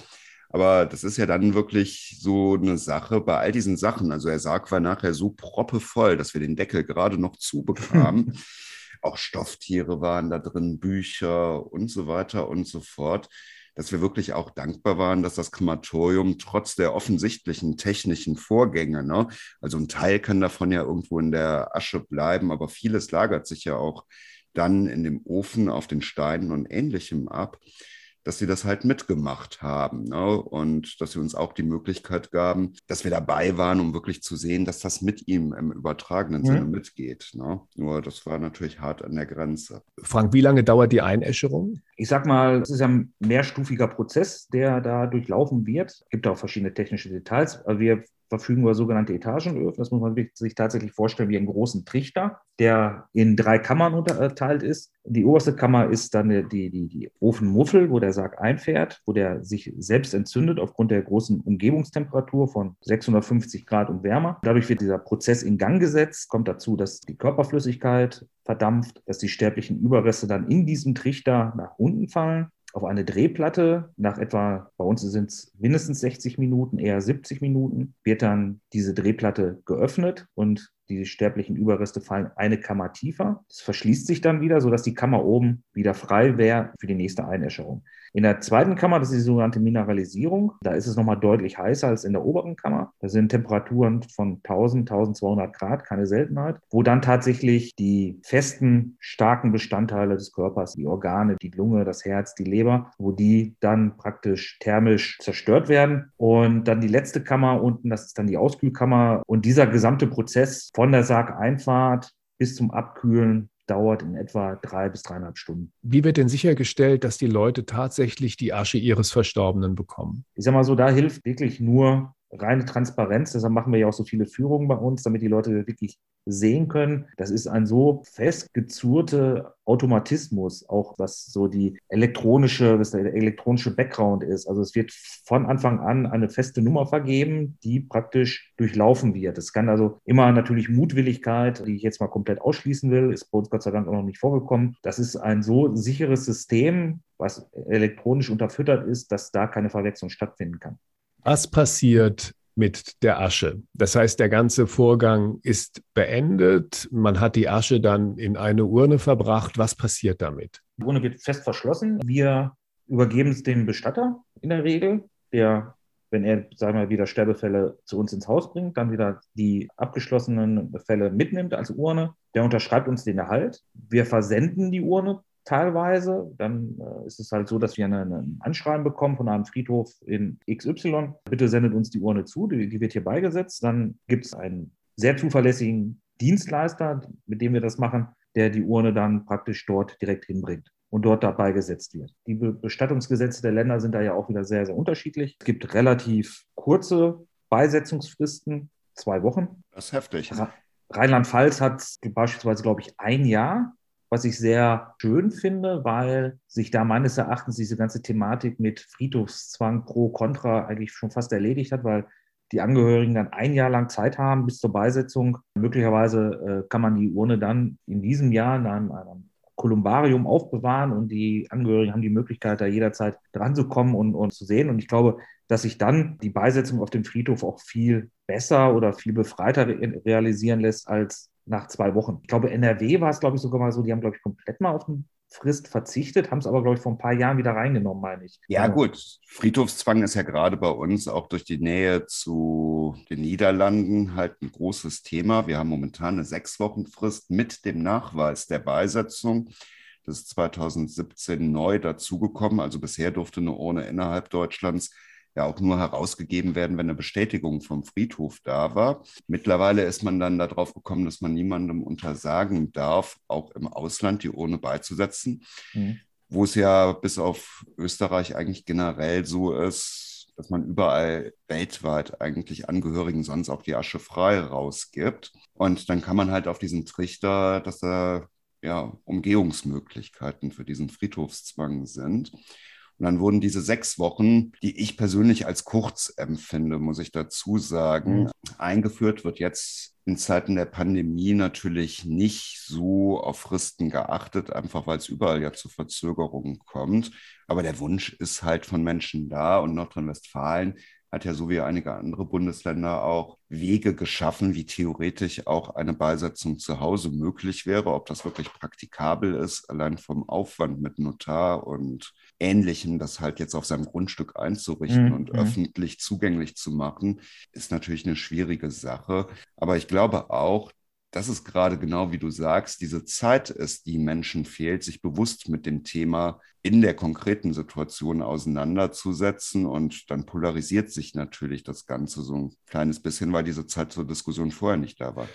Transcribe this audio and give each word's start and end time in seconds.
Aber 0.49 0.85
das 0.85 1.03
ist 1.03 1.17
ja 1.17 1.25
dann 1.25 1.53
wirklich 1.53 2.17
so 2.21 2.55
eine 2.55 2.77
Sache 2.77 3.19
bei 3.21 3.37
all 3.37 3.51
diesen 3.51 3.77
Sachen. 3.77 4.11
Also 4.11 4.29
der 4.29 4.39
Sarg 4.39 4.71
war 4.71 4.79
nachher 4.79 5.13
so 5.13 5.29
proppevoll, 5.29 6.17
dass 6.17 6.33
wir 6.33 6.41
den 6.41 6.55
Deckel 6.55 6.83
gerade 6.83 7.17
noch 7.17 7.35
zubekamen. 7.37 8.37
auch 9.01 9.17
Stofftiere 9.17 10.01
waren 10.01 10.29
da 10.29 10.39
drin, 10.39 10.79
Bücher 10.79 11.71
und 11.71 11.89
so 11.89 12.07
weiter 12.07 12.47
und 12.49 12.67
so 12.67 12.81
fort, 12.81 13.29
dass 13.77 13.91
wir 13.91 14.01
wirklich 14.01 14.33
auch 14.33 14.49
dankbar 14.49 14.97
waren, 14.97 15.21
dass 15.21 15.35
das 15.35 15.51
Krematorium 15.51 16.39
trotz 16.39 16.75
der 16.75 16.95
offensichtlichen 16.95 17.77
technischen 17.77 18.35
Vorgänge, 18.35 19.03
ne, 19.03 19.27
also 19.61 19.77
ein 19.77 19.87
Teil 19.87 20.19
kann 20.19 20.41
davon 20.41 20.71
ja 20.71 20.81
irgendwo 20.81 21.19
in 21.19 21.31
der 21.31 21.75
Asche 21.75 21.99
bleiben, 21.99 22.51
aber 22.51 22.69
vieles 22.69 23.11
lagert 23.11 23.45
sich 23.45 23.65
ja 23.65 23.75
auch 23.77 24.05
dann 24.53 24.87
in 24.87 25.03
dem 25.03 25.21
Ofen 25.25 25.69
auf 25.69 25.85
den 25.85 26.01
Steinen 26.01 26.51
und 26.51 26.65
ähnlichem 26.65 27.27
ab, 27.27 27.59
dass 28.27 28.39
sie 28.39 28.45
das 28.45 28.65
halt 28.65 28.83
mitgemacht 28.83 29.61
haben 29.61 30.03
ne? 30.03 30.41
und 30.41 30.99
dass 30.99 31.13
sie 31.13 31.19
uns 31.19 31.33
auch 31.33 31.53
die 31.53 31.63
Möglichkeit 31.63 32.29
gaben, 32.31 32.73
dass 32.85 33.05
wir 33.05 33.11
dabei 33.11 33.57
waren, 33.57 33.79
um 33.79 33.93
wirklich 33.93 34.21
zu 34.21 34.35
sehen, 34.35 34.65
dass 34.65 34.79
das 34.79 35.01
mit 35.01 35.29
ihm 35.29 35.53
im 35.53 35.71
übertragenen. 35.71 36.43
Sinne 36.43 36.65
mitgeht. 36.65 37.31
Ne? 37.33 37.61
Nur 37.75 38.01
das 38.01 38.25
war 38.25 38.37
natürlich 38.37 38.81
hart 38.81 39.01
an 39.01 39.15
der 39.15 39.25
Grenze. 39.25 39.81
Frank, 40.03 40.33
wie 40.33 40.41
lange 40.41 40.65
dauert 40.65 40.91
die 40.91 41.01
Einäscherung? 41.01 41.79
Ich 41.95 42.09
sag 42.09 42.25
mal, 42.25 42.61
es 42.61 42.69
ist 42.69 42.81
ja 42.81 42.87
ein 42.89 43.13
mehrstufiger 43.19 43.87
Prozess, 43.87 44.47
der 44.49 44.81
da 44.81 45.07
durchlaufen 45.07 45.65
wird. 45.65 45.91
Es 45.91 46.09
gibt 46.09 46.27
auch 46.27 46.37
verschiedene 46.37 46.73
technische 46.73 47.09
Details. 47.09 47.65
Aber 47.65 47.79
wir 47.79 48.03
verfügen 48.29 48.61
über 48.63 48.75
sogenannte 48.75 49.13
Etagenöfen. 49.13 49.77
Das 49.77 49.91
muss 49.91 50.01
man 50.01 50.15
sich 50.33 50.55
tatsächlich 50.55 50.91
vorstellen 50.91 51.29
wie 51.29 51.37
einen 51.37 51.45
großen 51.45 51.85
Trichter, 51.85 52.39
der 52.59 53.07
in 53.13 53.35
drei 53.35 53.59
Kammern 53.59 53.93
unterteilt 53.93 54.63
ist. 54.63 54.91
Die 55.05 55.25
oberste 55.25 55.55
Kammer 55.55 55.89
ist 55.89 56.13
dann 56.13 56.29
die, 56.49 56.69
die, 56.69 56.87
die 56.87 57.11
Ofenmuffel, 57.19 57.89
wo 57.89 57.99
der 57.99 58.13
Sarg 58.13 58.41
einfährt, 58.41 59.01
wo 59.05 59.13
der 59.13 59.43
sich 59.43 59.73
selbst 59.77 60.13
entzündet 60.13 60.59
aufgrund 60.59 60.91
der 60.91 61.01
großen 61.01 61.39
Umgebungstemperatur 61.41 62.47
von 62.47 62.75
650 62.81 63.65
Grad 63.65 63.89
und 63.89 64.03
wärmer. 64.03 64.39
Dadurch 64.43 64.67
wird 64.67 64.81
dieser 64.81 64.97
Prozess 64.97 65.43
in 65.43 65.57
Gang 65.57 65.79
gesetzt, 65.79 66.29
kommt 66.29 66.47
dazu, 66.47 66.75
dass 66.75 66.99
die 66.99 67.15
Körperflüssigkeit 67.15 68.25
verdampft, 68.43 69.01
dass 69.05 69.17
die 69.17 69.29
sterblichen 69.29 69.79
Überreste 69.79 70.27
dann 70.27 70.47
in 70.49 70.65
diesem 70.65 70.95
Trichter 70.95 71.53
nach 71.55 71.77
unten 71.77 72.07
fallen 72.07 72.47
auf 72.73 72.83
eine 72.83 73.05
Drehplatte. 73.05 73.91
Nach 73.97 74.17
etwa, 74.17 74.71
bei 74.77 74.85
uns 74.85 75.01
sind 75.01 75.29
es 75.29 75.51
mindestens 75.57 75.99
60 76.01 76.37
Minuten, 76.37 76.79
eher 76.79 77.01
70 77.01 77.41
Minuten, 77.41 77.95
wird 78.03 78.21
dann 78.21 78.61
diese 78.73 78.93
Drehplatte 78.93 79.61
geöffnet 79.65 80.27
und 80.35 80.71
die 80.89 81.05
sterblichen 81.05 81.55
Überreste 81.55 82.01
fallen 82.01 82.31
eine 82.35 82.59
Kammer 82.59 82.93
tiefer. 82.93 83.43
Es 83.49 83.61
verschließt 83.61 84.07
sich 84.07 84.21
dann 84.21 84.41
wieder, 84.41 84.61
sodass 84.61 84.83
die 84.83 84.93
Kammer 84.93 85.23
oben 85.25 85.63
wieder 85.73 85.93
frei 85.93 86.37
wäre 86.37 86.73
für 86.79 86.87
die 86.87 86.95
nächste 86.95 87.27
Einäscherung. 87.27 87.83
In 88.13 88.23
der 88.23 88.41
zweiten 88.41 88.75
Kammer, 88.75 88.99
das 88.99 89.11
ist 89.11 89.17
die 89.17 89.21
sogenannte 89.21 89.59
Mineralisierung, 89.59 90.53
da 90.61 90.71
ist 90.71 90.87
es 90.87 90.95
nochmal 90.95 91.19
deutlich 91.19 91.57
heißer 91.57 91.87
als 91.87 92.03
in 92.03 92.13
der 92.13 92.25
oberen 92.25 92.55
Kammer. 92.55 92.93
Da 92.99 93.09
sind 93.09 93.29
Temperaturen 93.29 94.01
von 94.03 94.39
1000, 94.43 94.89
1200 94.89 95.53
Grad, 95.53 95.85
keine 95.85 96.07
Seltenheit, 96.07 96.55
wo 96.71 96.83
dann 96.83 97.01
tatsächlich 97.01 97.75
die 97.75 98.19
festen, 98.23 98.97
starken 98.99 99.51
Bestandteile 99.51 100.15
des 100.15 100.31
Körpers, 100.31 100.73
die 100.73 100.87
Organe, 100.87 101.35
die 101.41 101.49
Lunge, 101.49 101.83
das 101.85 102.05
Herz, 102.05 102.33
die 102.33 102.45
Leber, 102.45 102.91
wo 102.97 103.11
die 103.11 103.55
dann 103.59 103.97
praktisch 103.97 104.57
thermisch 104.59 105.17
zerstört 105.19 105.69
werden. 105.69 106.11
Und 106.17 106.63
dann 106.67 106.81
die 106.81 106.87
letzte 106.87 107.23
Kammer 107.23 107.61
unten, 107.61 107.89
das 107.89 108.05
ist 108.05 108.17
dann 108.17 108.27
die 108.27 108.37
Auskühlkammer. 108.37 109.21
Und 109.27 109.45
dieser 109.45 109.67
gesamte 109.67 110.07
Prozess 110.07 110.69
von 110.77 110.91
der 110.91 111.03
Sargeinfahrt 111.03 112.11
bis 112.37 112.53
zum 112.53 112.69
Abkühlen 112.69 113.49
dauert 113.65 114.03
in 114.03 114.13
etwa 114.13 114.57
drei 114.57 114.89
bis 114.89 115.01
dreieinhalb 115.01 115.39
Stunden. 115.39 115.71
Wie 115.81 116.03
wird 116.03 116.17
denn 116.17 116.29
sichergestellt, 116.29 117.03
dass 117.03 117.17
die 117.17 117.25
Leute 117.25 117.65
tatsächlich 117.65 118.37
die 118.37 118.53
Asche 118.53 118.77
ihres 118.77 119.11
Verstorbenen 119.11 119.73
bekommen? 119.73 120.23
Ich 120.35 120.43
sage 120.43 120.55
mal 120.55 120.63
so, 120.63 120.75
da 120.75 120.91
hilft 120.91 121.25
wirklich 121.25 121.59
nur 121.59 122.13
reine 122.31 122.65
Transparenz. 122.65 123.31
Deshalb 123.33 123.53
machen 123.53 123.71
wir 123.71 123.79
ja 123.79 123.87
auch 123.87 123.93
so 123.93 124.03
viele 124.03 124.25
Führungen 124.25 124.67
bei 124.67 124.75
uns, 124.75 125.03
damit 125.03 125.21
die 125.21 125.27
Leute 125.27 125.67
wirklich 125.67 125.97
sehen 126.27 126.67
können. 126.67 127.05
Das 127.17 127.29
ist 127.29 127.47
ein 127.47 127.65
so 127.65 128.03
festgezurrte 128.05 129.53
Automatismus, 129.65 130.67
auch 130.67 130.95
was 130.97 131.25
so 131.25 131.47
die 131.47 131.79
elektronische, 131.87 132.79
was 132.79 132.91
der 132.91 133.13
elektronische 133.13 133.75
Background 133.75 134.23
ist. 134.23 134.47
Also 134.47 134.61
es 134.61 134.75
wird 134.75 134.91
von 134.91 135.45
Anfang 135.45 135.79
an 135.79 136.05
eine 136.05 136.29
feste 136.29 136.61
Nummer 136.61 136.85
vergeben, 136.85 137.57
die 137.63 137.79
praktisch 137.79 138.53
durchlaufen 138.57 139.13
wird. 139.13 139.37
Es 139.37 139.53
kann 139.53 139.69
also 139.69 139.99
immer 140.05 140.31
natürlich 140.31 140.69
Mutwilligkeit, 140.69 141.65
die 141.65 141.75
ich 141.75 141.81
jetzt 141.81 142.01
mal 142.01 142.07
komplett 142.07 142.41
ausschließen 142.41 142.91
will, 142.91 143.11
ist 143.11 143.31
bei 143.31 143.37
uns 143.39 143.49
Gott 143.49 143.63
sei 143.63 143.71
Dank 143.71 143.87
auch 143.87 143.93
noch 143.93 144.03
nicht 144.03 144.19
vorgekommen. 144.19 144.75
Das 144.81 144.99
ist 144.99 145.15
ein 145.15 145.43
so 145.43 145.75
sicheres 145.75 146.25
System, 146.25 147.01
was 147.17 147.49
elektronisch 147.67 148.29
unterfüttert 148.29 148.87
ist, 148.87 149.11
dass 149.11 149.31
da 149.31 149.47
keine 149.47 149.69
Verwechslung 149.69 150.09
stattfinden 150.09 150.59
kann. 150.59 150.77
Was 151.27 151.45
passiert 151.45 152.33
mit 152.55 153.03
der 153.03 153.19
Asche? 153.19 153.61
Das 153.73 153.97
heißt, 153.97 154.17
der 154.17 154.29
ganze 154.29 154.65
Vorgang 154.65 155.41
ist 155.43 155.81
beendet. 155.93 156.87
Man 156.89 157.19
hat 157.19 157.35
die 157.35 157.49
Asche 157.49 157.81
dann 157.81 158.17
in 158.17 158.37
eine 158.37 158.63
Urne 158.63 158.97
verbracht. 158.97 159.57
Was 159.57 159.75
passiert 159.75 160.21
damit? 160.21 160.61
Die 160.77 160.85
Urne 160.85 161.03
wird 161.03 161.21
fest 161.21 161.43
verschlossen. 161.43 161.99
Wir 162.05 162.53
übergeben 162.87 163.31
es 163.31 163.43
dem 163.43 163.65
Bestatter 163.65 164.23
in 164.39 164.51
der 164.51 164.63
Regel, 164.63 165.03
der 165.33 165.75
wenn 166.11 166.23
er, 166.23 166.45
sagen 166.55 166.79
wir, 166.79 166.87
wieder 166.87 167.05
Sterbefälle 167.05 167.77
zu 167.83 167.99
uns 167.99 168.13
ins 168.13 168.29
Haus 168.29 168.53
bringt, 168.53 168.77
dann 168.77 168.93
wieder 168.93 169.19
die 169.33 169.67
abgeschlossenen 169.75 170.73
Fälle 170.85 171.11
mitnimmt 171.11 171.53
als 171.53 171.71
Urne. 171.71 172.13
Der 172.35 172.45
unterschreibt 172.45 172.87
uns 172.87 173.03
den 173.03 173.17
Erhalt. 173.17 173.61
Wir 173.73 174.05
versenden 174.05 174.71
die 174.71 174.79
Urne 174.79 175.19
teilweise. 175.47 176.29
Dann 176.37 176.77
äh, 176.79 177.07
ist 177.07 177.19
es 177.19 177.31
halt 177.31 177.47
so, 177.47 177.57
dass 177.57 177.77
wir 177.77 177.85
ein 177.85 178.37
Anschreiben 178.41 178.83
bekommen 178.83 179.15
von 179.15 179.29
einem 179.29 179.45
Friedhof 179.45 179.89
in 180.05 180.39
XY. 180.51 181.13
Bitte 181.29 181.47
sendet 181.47 181.73
uns 181.73 181.89
die 181.89 181.99
Urne 181.99 182.25
zu, 182.25 182.47
die, 182.47 182.67
die 182.67 182.81
wird 182.81 182.91
hier 182.91 183.03
beigesetzt. 183.03 183.63
Dann 183.63 183.97
gibt 184.07 184.25
es 184.25 184.33
einen 184.33 184.75
sehr 184.97 185.15
zuverlässigen 185.15 186.01
Dienstleister, 186.19 187.01
mit 187.25 187.41
dem 187.41 187.53
wir 187.53 187.61
das 187.61 187.77
machen, 187.77 188.09
der 188.35 188.49
die 188.49 188.63
Urne 188.63 188.93
dann 188.93 189.25
praktisch 189.25 189.65
dort 189.65 190.01
direkt 190.01 190.25
hinbringt 190.25 190.69
und 190.89 191.03
dort 191.03 191.23
dabei 191.23 191.53
gesetzt 191.53 191.97
wird. 191.97 192.13
Die 192.27 192.35
Bestattungsgesetze 192.35 193.41
der 193.41 193.53
Länder 193.53 193.79
sind 193.79 193.93
da 193.93 194.01
ja 194.01 194.13
auch 194.13 194.27
wieder 194.29 194.43
sehr, 194.43 194.65
sehr 194.65 194.75
unterschiedlich. 194.75 195.37
Es 195.39 195.45
gibt 195.45 195.73
relativ 195.73 196.43
kurze 196.55 197.25
Beisetzungsfristen, 197.49 198.69
zwei 198.95 199.23
Wochen. 199.23 199.63
Das 199.71 199.85
ist 199.85 199.93
heftig. 199.93 200.33
Rheinland-Pfalz 200.89 201.61
hat 201.61 201.83
beispielsweise, 202.13 202.63
glaube 202.63 202.81
ich, 202.81 202.93
ein 202.97 203.25
Jahr 203.25 203.76
was 204.09 204.25
ich 204.25 204.37
sehr 204.37 204.95
schön 204.99 205.31
finde, 205.31 205.83
weil 205.83 206.39
sich 206.47 206.71
da 206.71 206.83
meines 206.83 207.17
Erachtens 207.17 207.55
diese 207.57 207.77
ganze 207.77 208.01
Thematik 208.01 208.59
mit 208.59 208.79
Friedhofszwang 208.79 209.85
pro 209.85 210.09
contra 210.09 210.65
eigentlich 210.65 210.91
schon 210.91 211.11
fast 211.11 211.31
erledigt 211.33 211.71
hat, 211.71 211.83
weil 211.83 212.05
die 212.51 212.61
Angehörigen 212.61 213.13
dann 213.13 213.33
ein 213.33 213.53
Jahr 213.53 213.69
lang 213.69 213.89
Zeit 213.89 214.17
haben 214.17 214.45
bis 214.45 214.59
zur 214.59 214.71
Beisetzung. 214.71 215.39
Möglicherweise 215.55 216.63
äh, 216.63 216.67
kann 216.69 216.81
man 216.81 216.95
die 216.95 217.11
Urne 217.11 217.37
dann 217.37 217.77
in 217.85 218.01
diesem 218.01 218.31
Jahr, 218.31 218.55
in 218.55 218.65
einem, 218.65 218.91
einem 218.91 219.29
Kolumbarium 219.55 220.27
aufbewahren 220.27 220.93
und 220.93 221.09
die 221.09 221.47
Angehörigen 221.49 221.91
haben 221.91 222.01
die 222.01 222.09
Möglichkeit, 222.09 222.61
da 222.61 222.67
jederzeit 222.67 223.17
dran 223.33 223.55
zu 223.55 223.67
kommen 223.67 223.95
und, 223.95 224.13
und 224.15 224.31
zu 224.31 224.45
sehen. 224.45 224.69
Und 224.69 224.79
ich 224.79 224.87
glaube, 224.87 225.17
dass 225.47 225.63
sich 225.63 225.77
dann 225.77 226.17
die 226.19 226.29
Beisetzung 226.29 226.79
auf 226.79 226.91
dem 226.91 227.03
Friedhof 227.03 227.43
auch 227.43 227.59
viel 227.59 228.11
besser 228.27 228.73
oder 228.75 228.93
viel 228.93 229.13
befreiter 229.13 229.67
re 229.67 230.01
realisieren 230.05 230.59
lässt 230.59 230.87
als 230.87 231.31
nach 231.47 231.67
zwei 231.67 231.95
Wochen. 231.95 232.19
Ich 232.21 232.27
glaube, 232.27 232.51
NRW 232.51 233.01
war 233.01 233.09
es, 233.09 233.19
glaube 233.19 233.35
ich, 233.35 233.41
sogar 233.41 233.59
mal 233.59 233.71
so, 233.71 233.81
die 233.81 233.91
haben, 233.91 234.01
glaube 234.01 234.15
ich, 234.15 234.21
komplett 234.21 234.61
mal 234.61 234.75
auf 234.75 234.85
den 234.85 235.07
Frist 235.29 235.67
verzichtet, 235.67 236.31
haben 236.31 236.39
es 236.39 236.47
aber, 236.47 236.61
glaube 236.61 236.77
ich, 236.77 236.81
vor 236.81 236.93
ein 236.93 236.97
paar 236.97 237.13
Jahren 237.13 237.37
wieder 237.37 237.51
reingenommen, 237.51 238.01
meine 238.01 238.25
ich. 238.25 238.39
Ja, 238.47 238.63
also, 238.63 238.75
gut. 238.75 239.19
Friedhofszwang 239.27 240.01
ist 240.03 240.15
ja 240.15 240.21
gerade 240.21 240.55
bei 240.55 240.69
uns 240.69 241.07
auch 241.07 241.27
durch 241.27 241.43
die 241.43 241.57
Nähe 241.57 242.05
zu 242.05 242.95
den 243.09 243.21
Niederlanden 243.21 244.15
halt 244.15 244.41
ein 244.41 244.51
großes 244.51 245.03
Thema. 245.03 245.47
Wir 245.47 245.57
haben 245.57 245.69
momentan 245.69 246.15
eine 246.15 246.23
sechs 246.23 246.59
Wochen 246.59 246.85
Frist 246.85 247.29
mit 247.29 247.65
dem 247.65 247.83
Nachweis 247.83 248.47
der 248.47 248.59
Beisetzung. 248.59 249.49
Das 250.05 250.19
ist 250.19 250.29
2017 250.29 251.51
neu 251.51 251.79
dazugekommen. 251.79 252.61
Also 252.61 252.79
bisher 252.79 253.11
durfte 253.11 253.41
eine 253.41 253.51
Urne 253.51 253.85
innerhalb 253.85 254.29
Deutschlands 254.29 254.91
ja 255.37 255.45
auch 255.45 255.59
nur 255.59 255.77
herausgegeben 255.77 256.55
werden, 256.55 256.77
wenn 256.77 256.87
eine 256.87 256.95
Bestätigung 256.95 257.61
vom 257.61 257.83
Friedhof 257.83 258.39
da 258.43 258.73
war. 258.73 259.03
Mittlerweile 259.27 259.83
ist 259.83 260.01
man 260.01 260.19
dann 260.19 260.39
darauf 260.39 260.73
gekommen, 260.73 261.05
dass 261.05 261.21
man 261.21 261.35
niemandem 261.35 261.83
untersagen 261.83 262.71
darf, 262.71 263.17
auch 263.27 263.51
im 263.51 263.67
Ausland 263.67 264.23
die 264.23 264.31
Urne 264.31 264.57
beizusetzen, 264.57 265.43
mhm. 265.73 265.99
wo 266.27 266.43
es 266.43 266.55
ja 266.55 266.91
bis 266.91 267.19
auf 267.19 267.63
Österreich 267.77 268.35
eigentlich 268.35 268.65
generell 268.65 269.25
so 269.25 269.53
ist, 269.53 270.33
dass 270.37 270.49
man 270.49 270.65
überall 270.65 271.33
weltweit 271.47 272.19
eigentlich 272.19 272.67
Angehörigen 272.67 273.23
sonst 273.23 273.49
auch 273.49 273.61
die 273.61 273.75
Asche 273.75 273.99
frei 273.99 274.39
rausgibt. 274.39 275.33
Und 275.53 275.87
dann 275.87 276.01
kann 276.01 276.17
man 276.17 276.31
halt 276.31 276.47
auf 276.47 276.57
diesen 276.57 276.85
Trichter, 276.87 277.59
dass 277.61 277.77
da 277.79 278.27
ja, 278.63 278.91
Umgehungsmöglichkeiten 279.05 280.51
für 280.51 280.65
diesen 280.65 280.89
Friedhofszwang 280.89 281.85
sind. 281.85 282.31
Und 282.99 283.05
dann 283.05 283.19
wurden 283.19 283.41
diese 283.41 283.61
sechs 283.61 283.99
Wochen, 283.99 284.51
die 284.63 284.79
ich 284.79 284.97
persönlich 284.97 285.45
als 285.45 285.63
kurz 285.63 286.13
empfinde, 286.17 286.79
muss 286.79 286.99
ich 286.99 287.11
dazu 287.11 287.57
sagen, 287.57 288.23
mhm. 288.23 288.31
eingeführt, 288.57 289.23
wird 289.23 289.39
jetzt 289.39 289.93
in 290.05 290.17
Zeiten 290.17 290.55
der 290.55 290.65
Pandemie 290.65 291.33
natürlich 291.33 292.05
nicht 292.05 292.61
so 292.65 293.19
auf 293.19 293.39
Fristen 293.39 293.89
geachtet, 293.89 294.53
einfach 294.53 294.87
weil 294.87 294.97
es 294.97 295.09
überall 295.09 295.41
ja 295.41 295.51
zu 295.51 295.67
Verzögerungen 295.67 296.59
kommt. 296.59 297.11
Aber 297.47 297.61
der 297.61 297.77
Wunsch 297.79 298.13
ist 298.13 298.41
halt 298.41 298.65
von 298.65 298.81
Menschen 298.83 299.27
da 299.29 299.59
und 299.59 299.75
Nordrhein-Westfalen 299.75 300.75
hat 301.11 301.25
ja 301.25 301.33
so 301.33 301.49
wie 301.49 301.61
einige 301.61 301.93
andere 301.93 302.25
Bundesländer 302.25 303.03
auch 303.03 303.37
Wege 303.49 303.95
geschaffen, 303.95 304.55
wie 304.55 304.65
theoretisch 304.65 305.47
auch 305.47 305.75
eine 305.75 305.93
Beisetzung 305.93 306.59
zu 306.59 306.79
Hause 306.79 307.09
möglich 307.11 307.65
wäre. 307.65 307.93
Ob 307.93 308.07
das 308.07 308.25
wirklich 308.25 308.51
praktikabel 308.51 309.35
ist, 309.35 309.69
allein 309.69 309.97
vom 309.97 310.27
Aufwand 310.27 310.81
mit 310.81 310.99
Notar 310.99 311.65
und 311.65 312.13
Ähnlichem, 312.39 312.99
das 312.99 313.19
halt 313.19 313.39
jetzt 313.39 313.55
auf 313.55 313.65
seinem 313.65 313.85
Grundstück 313.85 314.39
einzurichten 314.39 315.07
mhm. 315.07 315.13
und 315.13 315.33
mhm. 315.33 315.39
öffentlich 315.39 315.99
zugänglich 315.99 316.55
zu 316.55 316.71
machen, 316.71 317.21
ist 317.51 317.71
natürlich 317.71 318.05
eine 318.05 318.15
schwierige 318.15 318.71
Sache. 318.71 319.27
Aber 319.55 319.77
ich 319.77 319.87
glaube 319.87 320.29
auch, 320.29 320.71
dass 321.11 321.29
es 321.29 321.43
gerade 321.43 321.79
genau 321.79 322.11
wie 322.11 322.17
du 322.17 322.29
sagst, 322.29 322.81
diese 322.81 323.05
Zeit 323.05 323.49
ist, 323.49 323.85
die 323.85 323.97
Menschen 323.97 324.45
fehlt, 324.45 324.83
sich 324.83 325.01
bewusst 325.01 325.49
mit 325.49 325.65
dem 325.65 325.83
Thema 325.83 326.39
in 326.63 326.81
der 326.81 326.95
konkreten 326.95 327.53
Situation 327.53 328.21
auseinanderzusetzen. 328.21 329.65
Und 329.65 330.11
dann 330.11 330.25
polarisiert 330.25 330.91
sich 330.91 331.15
natürlich 331.15 331.63
das 331.63 331.85
Ganze 331.85 332.21
so 332.21 332.35
ein 332.35 332.55
kleines 332.67 333.01
bisschen, 333.01 333.31
weil 333.31 333.45
diese 333.45 333.65
Zeit 333.67 333.93
zur 333.93 334.05
Diskussion 334.05 334.51
vorher 334.51 334.77
nicht 334.77 334.99
da 334.99 335.15
war. 335.15 335.27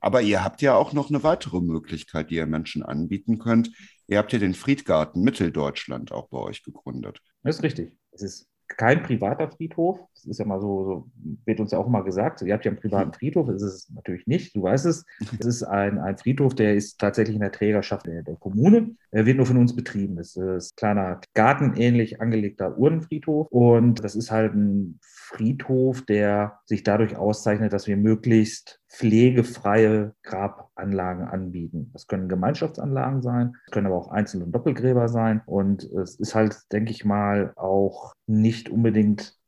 Aber 0.00 0.20
ihr 0.20 0.42
habt 0.42 0.60
ja 0.62 0.74
auch 0.74 0.92
noch 0.92 1.10
eine 1.10 1.22
weitere 1.22 1.60
Möglichkeit, 1.60 2.30
die 2.30 2.34
ihr 2.34 2.46
Menschen 2.46 2.82
anbieten 2.82 3.38
könnt. 3.38 3.70
Ihr 4.06 4.18
habt 4.18 4.32
ja 4.32 4.38
den 4.38 4.54
Friedgarten 4.54 5.22
Mitteldeutschland 5.22 6.12
auch 6.12 6.28
bei 6.28 6.38
euch 6.38 6.62
gegründet. 6.62 7.20
Das 7.42 7.56
ist 7.56 7.62
richtig. 7.62 7.96
Es 8.12 8.22
ist 8.22 8.48
kein 8.76 9.02
privater 9.02 9.50
Friedhof. 9.50 10.00
Das 10.14 10.24
ist 10.24 10.38
ja 10.38 10.44
mal 10.44 10.60
so, 10.60 10.84
so, 10.84 11.10
wird 11.44 11.60
uns 11.60 11.72
ja 11.72 11.78
auch 11.78 11.88
mal 11.88 12.02
gesagt. 12.02 12.42
Ihr 12.42 12.54
habt 12.54 12.64
ja 12.64 12.70
einen 12.70 12.80
privaten. 12.80 13.12
Friedhof, 13.22 13.46
das 13.46 13.62
ist 13.62 13.74
es 13.74 13.90
natürlich 13.90 14.26
nicht, 14.26 14.54
du 14.56 14.62
weißt 14.62 14.86
es. 14.86 15.04
Es 15.38 15.46
ist 15.46 15.62
ein, 15.62 15.98
ein 15.98 16.16
Friedhof, 16.16 16.54
der 16.54 16.74
ist 16.74 16.98
tatsächlich 16.98 17.34
in 17.34 17.42
der 17.42 17.52
Trägerschaft 17.52 18.06
der, 18.06 18.22
der 18.22 18.36
Kommune. 18.36 18.96
Er 19.10 19.26
wird 19.26 19.36
nur 19.36 19.46
von 19.46 19.58
uns 19.58 19.74
betrieben. 19.76 20.18
Es 20.18 20.36
ist 20.36 20.72
ein 20.72 20.76
kleiner 20.76 21.20
gartenähnlich 21.34 22.20
angelegter 22.20 22.78
Urnenfriedhof 22.78 23.48
und 23.50 24.02
das 24.02 24.16
ist 24.16 24.30
halt 24.30 24.54
ein 24.54 24.98
Friedhof, 25.02 26.02
der 26.02 26.60
sich 26.66 26.82
dadurch 26.82 27.16
auszeichnet, 27.16 27.72
dass 27.72 27.86
wir 27.86 27.96
möglichst 27.96 28.80
pflegefreie 28.92 30.14
Grabanlagen 30.22 31.26
anbieten. 31.26 31.90
Das 31.92 32.06
können 32.06 32.28
Gemeinschaftsanlagen 32.28 33.22
sein, 33.22 33.54
können 33.70 33.86
aber 33.86 33.96
auch 33.96 34.10
Einzel- 34.10 34.42
und 34.42 34.52
Doppelgräber 34.52 35.08
sein. 35.08 35.40
Und 35.46 35.84
es 35.84 36.16
ist 36.16 36.34
halt, 36.34 36.60
denke 36.72 36.90
ich 36.90 37.04
mal, 37.04 37.52
auch 37.56 38.12
nicht 38.26 38.68
unbedingt 38.68 39.38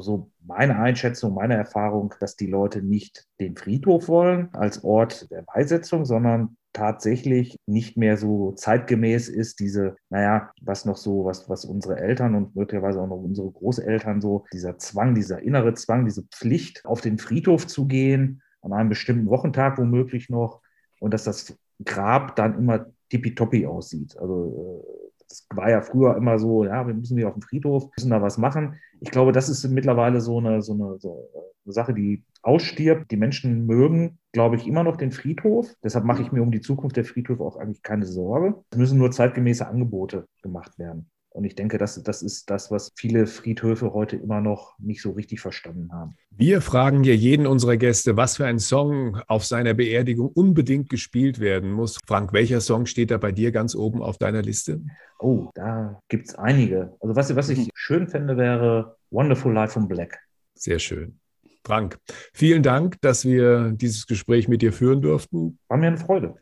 so 0.00 0.30
meine 0.44 0.78
Einschätzung, 0.78 1.34
meine 1.34 1.54
Erfahrung, 1.54 2.14
dass 2.20 2.36
die 2.36 2.46
Leute 2.46 2.82
nicht 2.82 3.26
den 3.40 3.56
Friedhof 3.56 4.08
wollen 4.08 4.50
als 4.52 4.84
Ort 4.84 5.30
der 5.30 5.42
Beisetzung, 5.42 6.04
sondern 6.04 6.56
tatsächlich 6.72 7.56
nicht 7.66 7.96
mehr 7.96 8.16
so 8.16 8.52
zeitgemäß 8.52 9.28
ist, 9.28 9.58
diese, 9.60 9.96
naja, 10.10 10.52
was 10.60 10.84
noch 10.84 10.96
so, 10.96 11.24
was, 11.24 11.48
was 11.48 11.64
unsere 11.64 11.98
Eltern 11.98 12.34
und 12.34 12.54
möglicherweise 12.54 13.00
auch 13.00 13.08
noch 13.08 13.16
unsere 13.16 13.50
Großeltern 13.50 14.20
so, 14.20 14.44
dieser 14.52 14.78
Zwang, 14.78 15.14
dieser 15.14 15.40
innere 15.40 15.74
Zwang, 15.74 16.04
diese 16.04 16.24
Pflicht, 16.24 16.84
auf 16.84 17.00
den 17.00 17.18
Friedhof 17.18 17.66
zu 17.66 17.86
gehen, 17.86 18.42
an 18.62 18.72
einem 18.72 18.88
bestimmten 18.88 19.26
Wochentag 19.26 19.78
womöglich 19.78 20.28
noch, 20.30 20.60
und 21.00 21.14
dass 21.14 21.24
das 21.24 21.56
Grab 21.84 22.36
dann 22.36 22.58
immer 22.58 22.86
tippitoppi 23.08 23.66
aussieht. 23.66 24.16
Also 24.18 24.84
äh, 24.84 25.10
das 25.28 25.46
war 25.54 25.70
ja 25.70 25.80
früher 25.80 26.16
immer 26.16 26.38
so, 26.38 26.64
ja, 26.64 26.86
wir 26.86 26.94
müssen 26.94 27.16
wieder 27.16 27.28
auf 27.28 27.34
den 27.34 27.42
Friedhof, 27.42 27.88
müssen 27.96 28.10
da 28.10 28.20
was 28.20 28.36
machen. 28.36 28.78
Ich 29.00 29.10
glaube, 29.10 29.32
das 29.32 29.48
ist 29.48 29.66
mittlerweile 29.68 30.20
so 30.20 30.38
eine, 30.38 30.60
so 30.60 30.72
eine, 30.72 30.98
so 30.98 31.28
eine 31.64 31.72
Sache, 31.72 31.94
die 31.94 32.24
ausstirbt. 32.42 33.10
Die 33.10 33.16
Menschen 33.16 33.66
mögen, 33.66 34.18
glaube 34.32 34.56
ich, 34.56 34.66
immer 34.66 34.82
noch 34.82 34.96
den 34.96 35.12
Friedhof. 35.12 35.72
Deshalb 35.84 36.04
mache 36.04 36.22
ich 36.22 36.32
mir 36.32 36.42
um 36.42 36.50
die 36.50 36.60
Zukunft 36.60 36.96
der 36.96 37.04
Friedhöfe 37.04 37.42
auch 37.42 37.56
eigentlich 37.56 37.82
keine 37.82 38.06
Sorge. 38.06 38.62
Es 38.70 38.78
müssen 38.78 38.98
nur 38.98 39.12
zeitgemäße 39.12 39.66
Angebote 39.66 40.26
gemacht 40.42 40.78
werden. 40.78 41.08
Und 41.32 41.44
ich 41.44 41.54
denke, 41.54 41.78
das, 41.78 42.02
das 42.02 42.22
ist 42.22 42.50
das, 42.50 42.70
was 42.72 42.90
viele 42.96 43.26
Friedhöfe 43.26 43.92
heute 43.92 44.16
immer 44.16 44.40
noch 44.40 44.76
nicht 44.80 45.00
so 45.00 45.12
richtig 45.12 45.40
verstanden 45.40 45.92
haben. 45.92 46.16
Wir 46.30 46.60
fragen 46.60 47.04
ja 47.04 47.12
jeden 47.12 47.46
unserer 47.46 47.76
Gäste, 47.76 48.16
was 48.16 48.36
für 48.36 48.46
ein 48.46 48.58
Song 48.58 49.20
auf 49.28 49.44
seiner 49.44 49.74
Beerdigung 49.74 50.28
unbedingt 50.28 50.88
gespielt 50.88 51.38
werden 51.38 51.70
muss. 51.70 51.98
Frank, 52.04 52.32
welcher 52.32 52.60
Song 52.60 52.86
steht 52.86 53.12
da 53.12 53.18
bei 53.18 53.30
dir 53.30 53.52
ganz 53.52 53.76
oben 53.76 54.02
auf 54.02 54.18
deiner 54.18 54.42
Liste? 54.42 54.80
Oh, 55.20 55.50
da 55.54 56.00
gibt 56.08 56.28
es 56.28 56.34
einige. 56.34 56.96
Also 57.00 57.14
was, 57.14 57.34
was 57.36 57.48
ich 57.48 57.58
mhm. 57.58 57.70
schön 57.74 58.08
fände, 58.08 58.36
wäre 58.36 58.96
Wonderful 59.10 59.52
Life 59.52 59.74
from 59.74 59.86
Black. 59.86 60.18
Sehr 60.54 60.80
schön. 60.80 61.20
Frank, 61.64 61.98
vielen 62.32 62.62
Dank, 62.62 63.00
dass 63.02 63.24
wir 63.24 63.70
dieses 63.72 64.06
Gespräch 64.06 64.48
mit 64.48 64.62
dir 64.62 64.72
führen 64.72 65.02
durften. 65.02 65.58
War 65.68 65.76
mir 65.76 65.88
eine 65.88 65.98
Freude. 65.98 66.34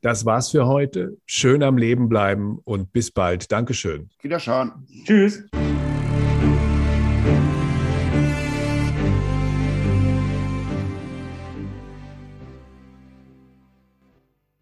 Das 0.00 0.24
war's 0.24 0.50
für 0.50 0.66
heute. 0.66 1.18
Schön 1.26 1.62
am 1.62 1.76
Leben 1.76 2.08
bleiben 2.08 2.58
und 2.64 2.92
bis 2.92 3.10
bald. 3.10 3.52
Dankeschön. 3.52 4.08
Wiederschauen. 4.22 4.86
Tschüss. 5.04 5.44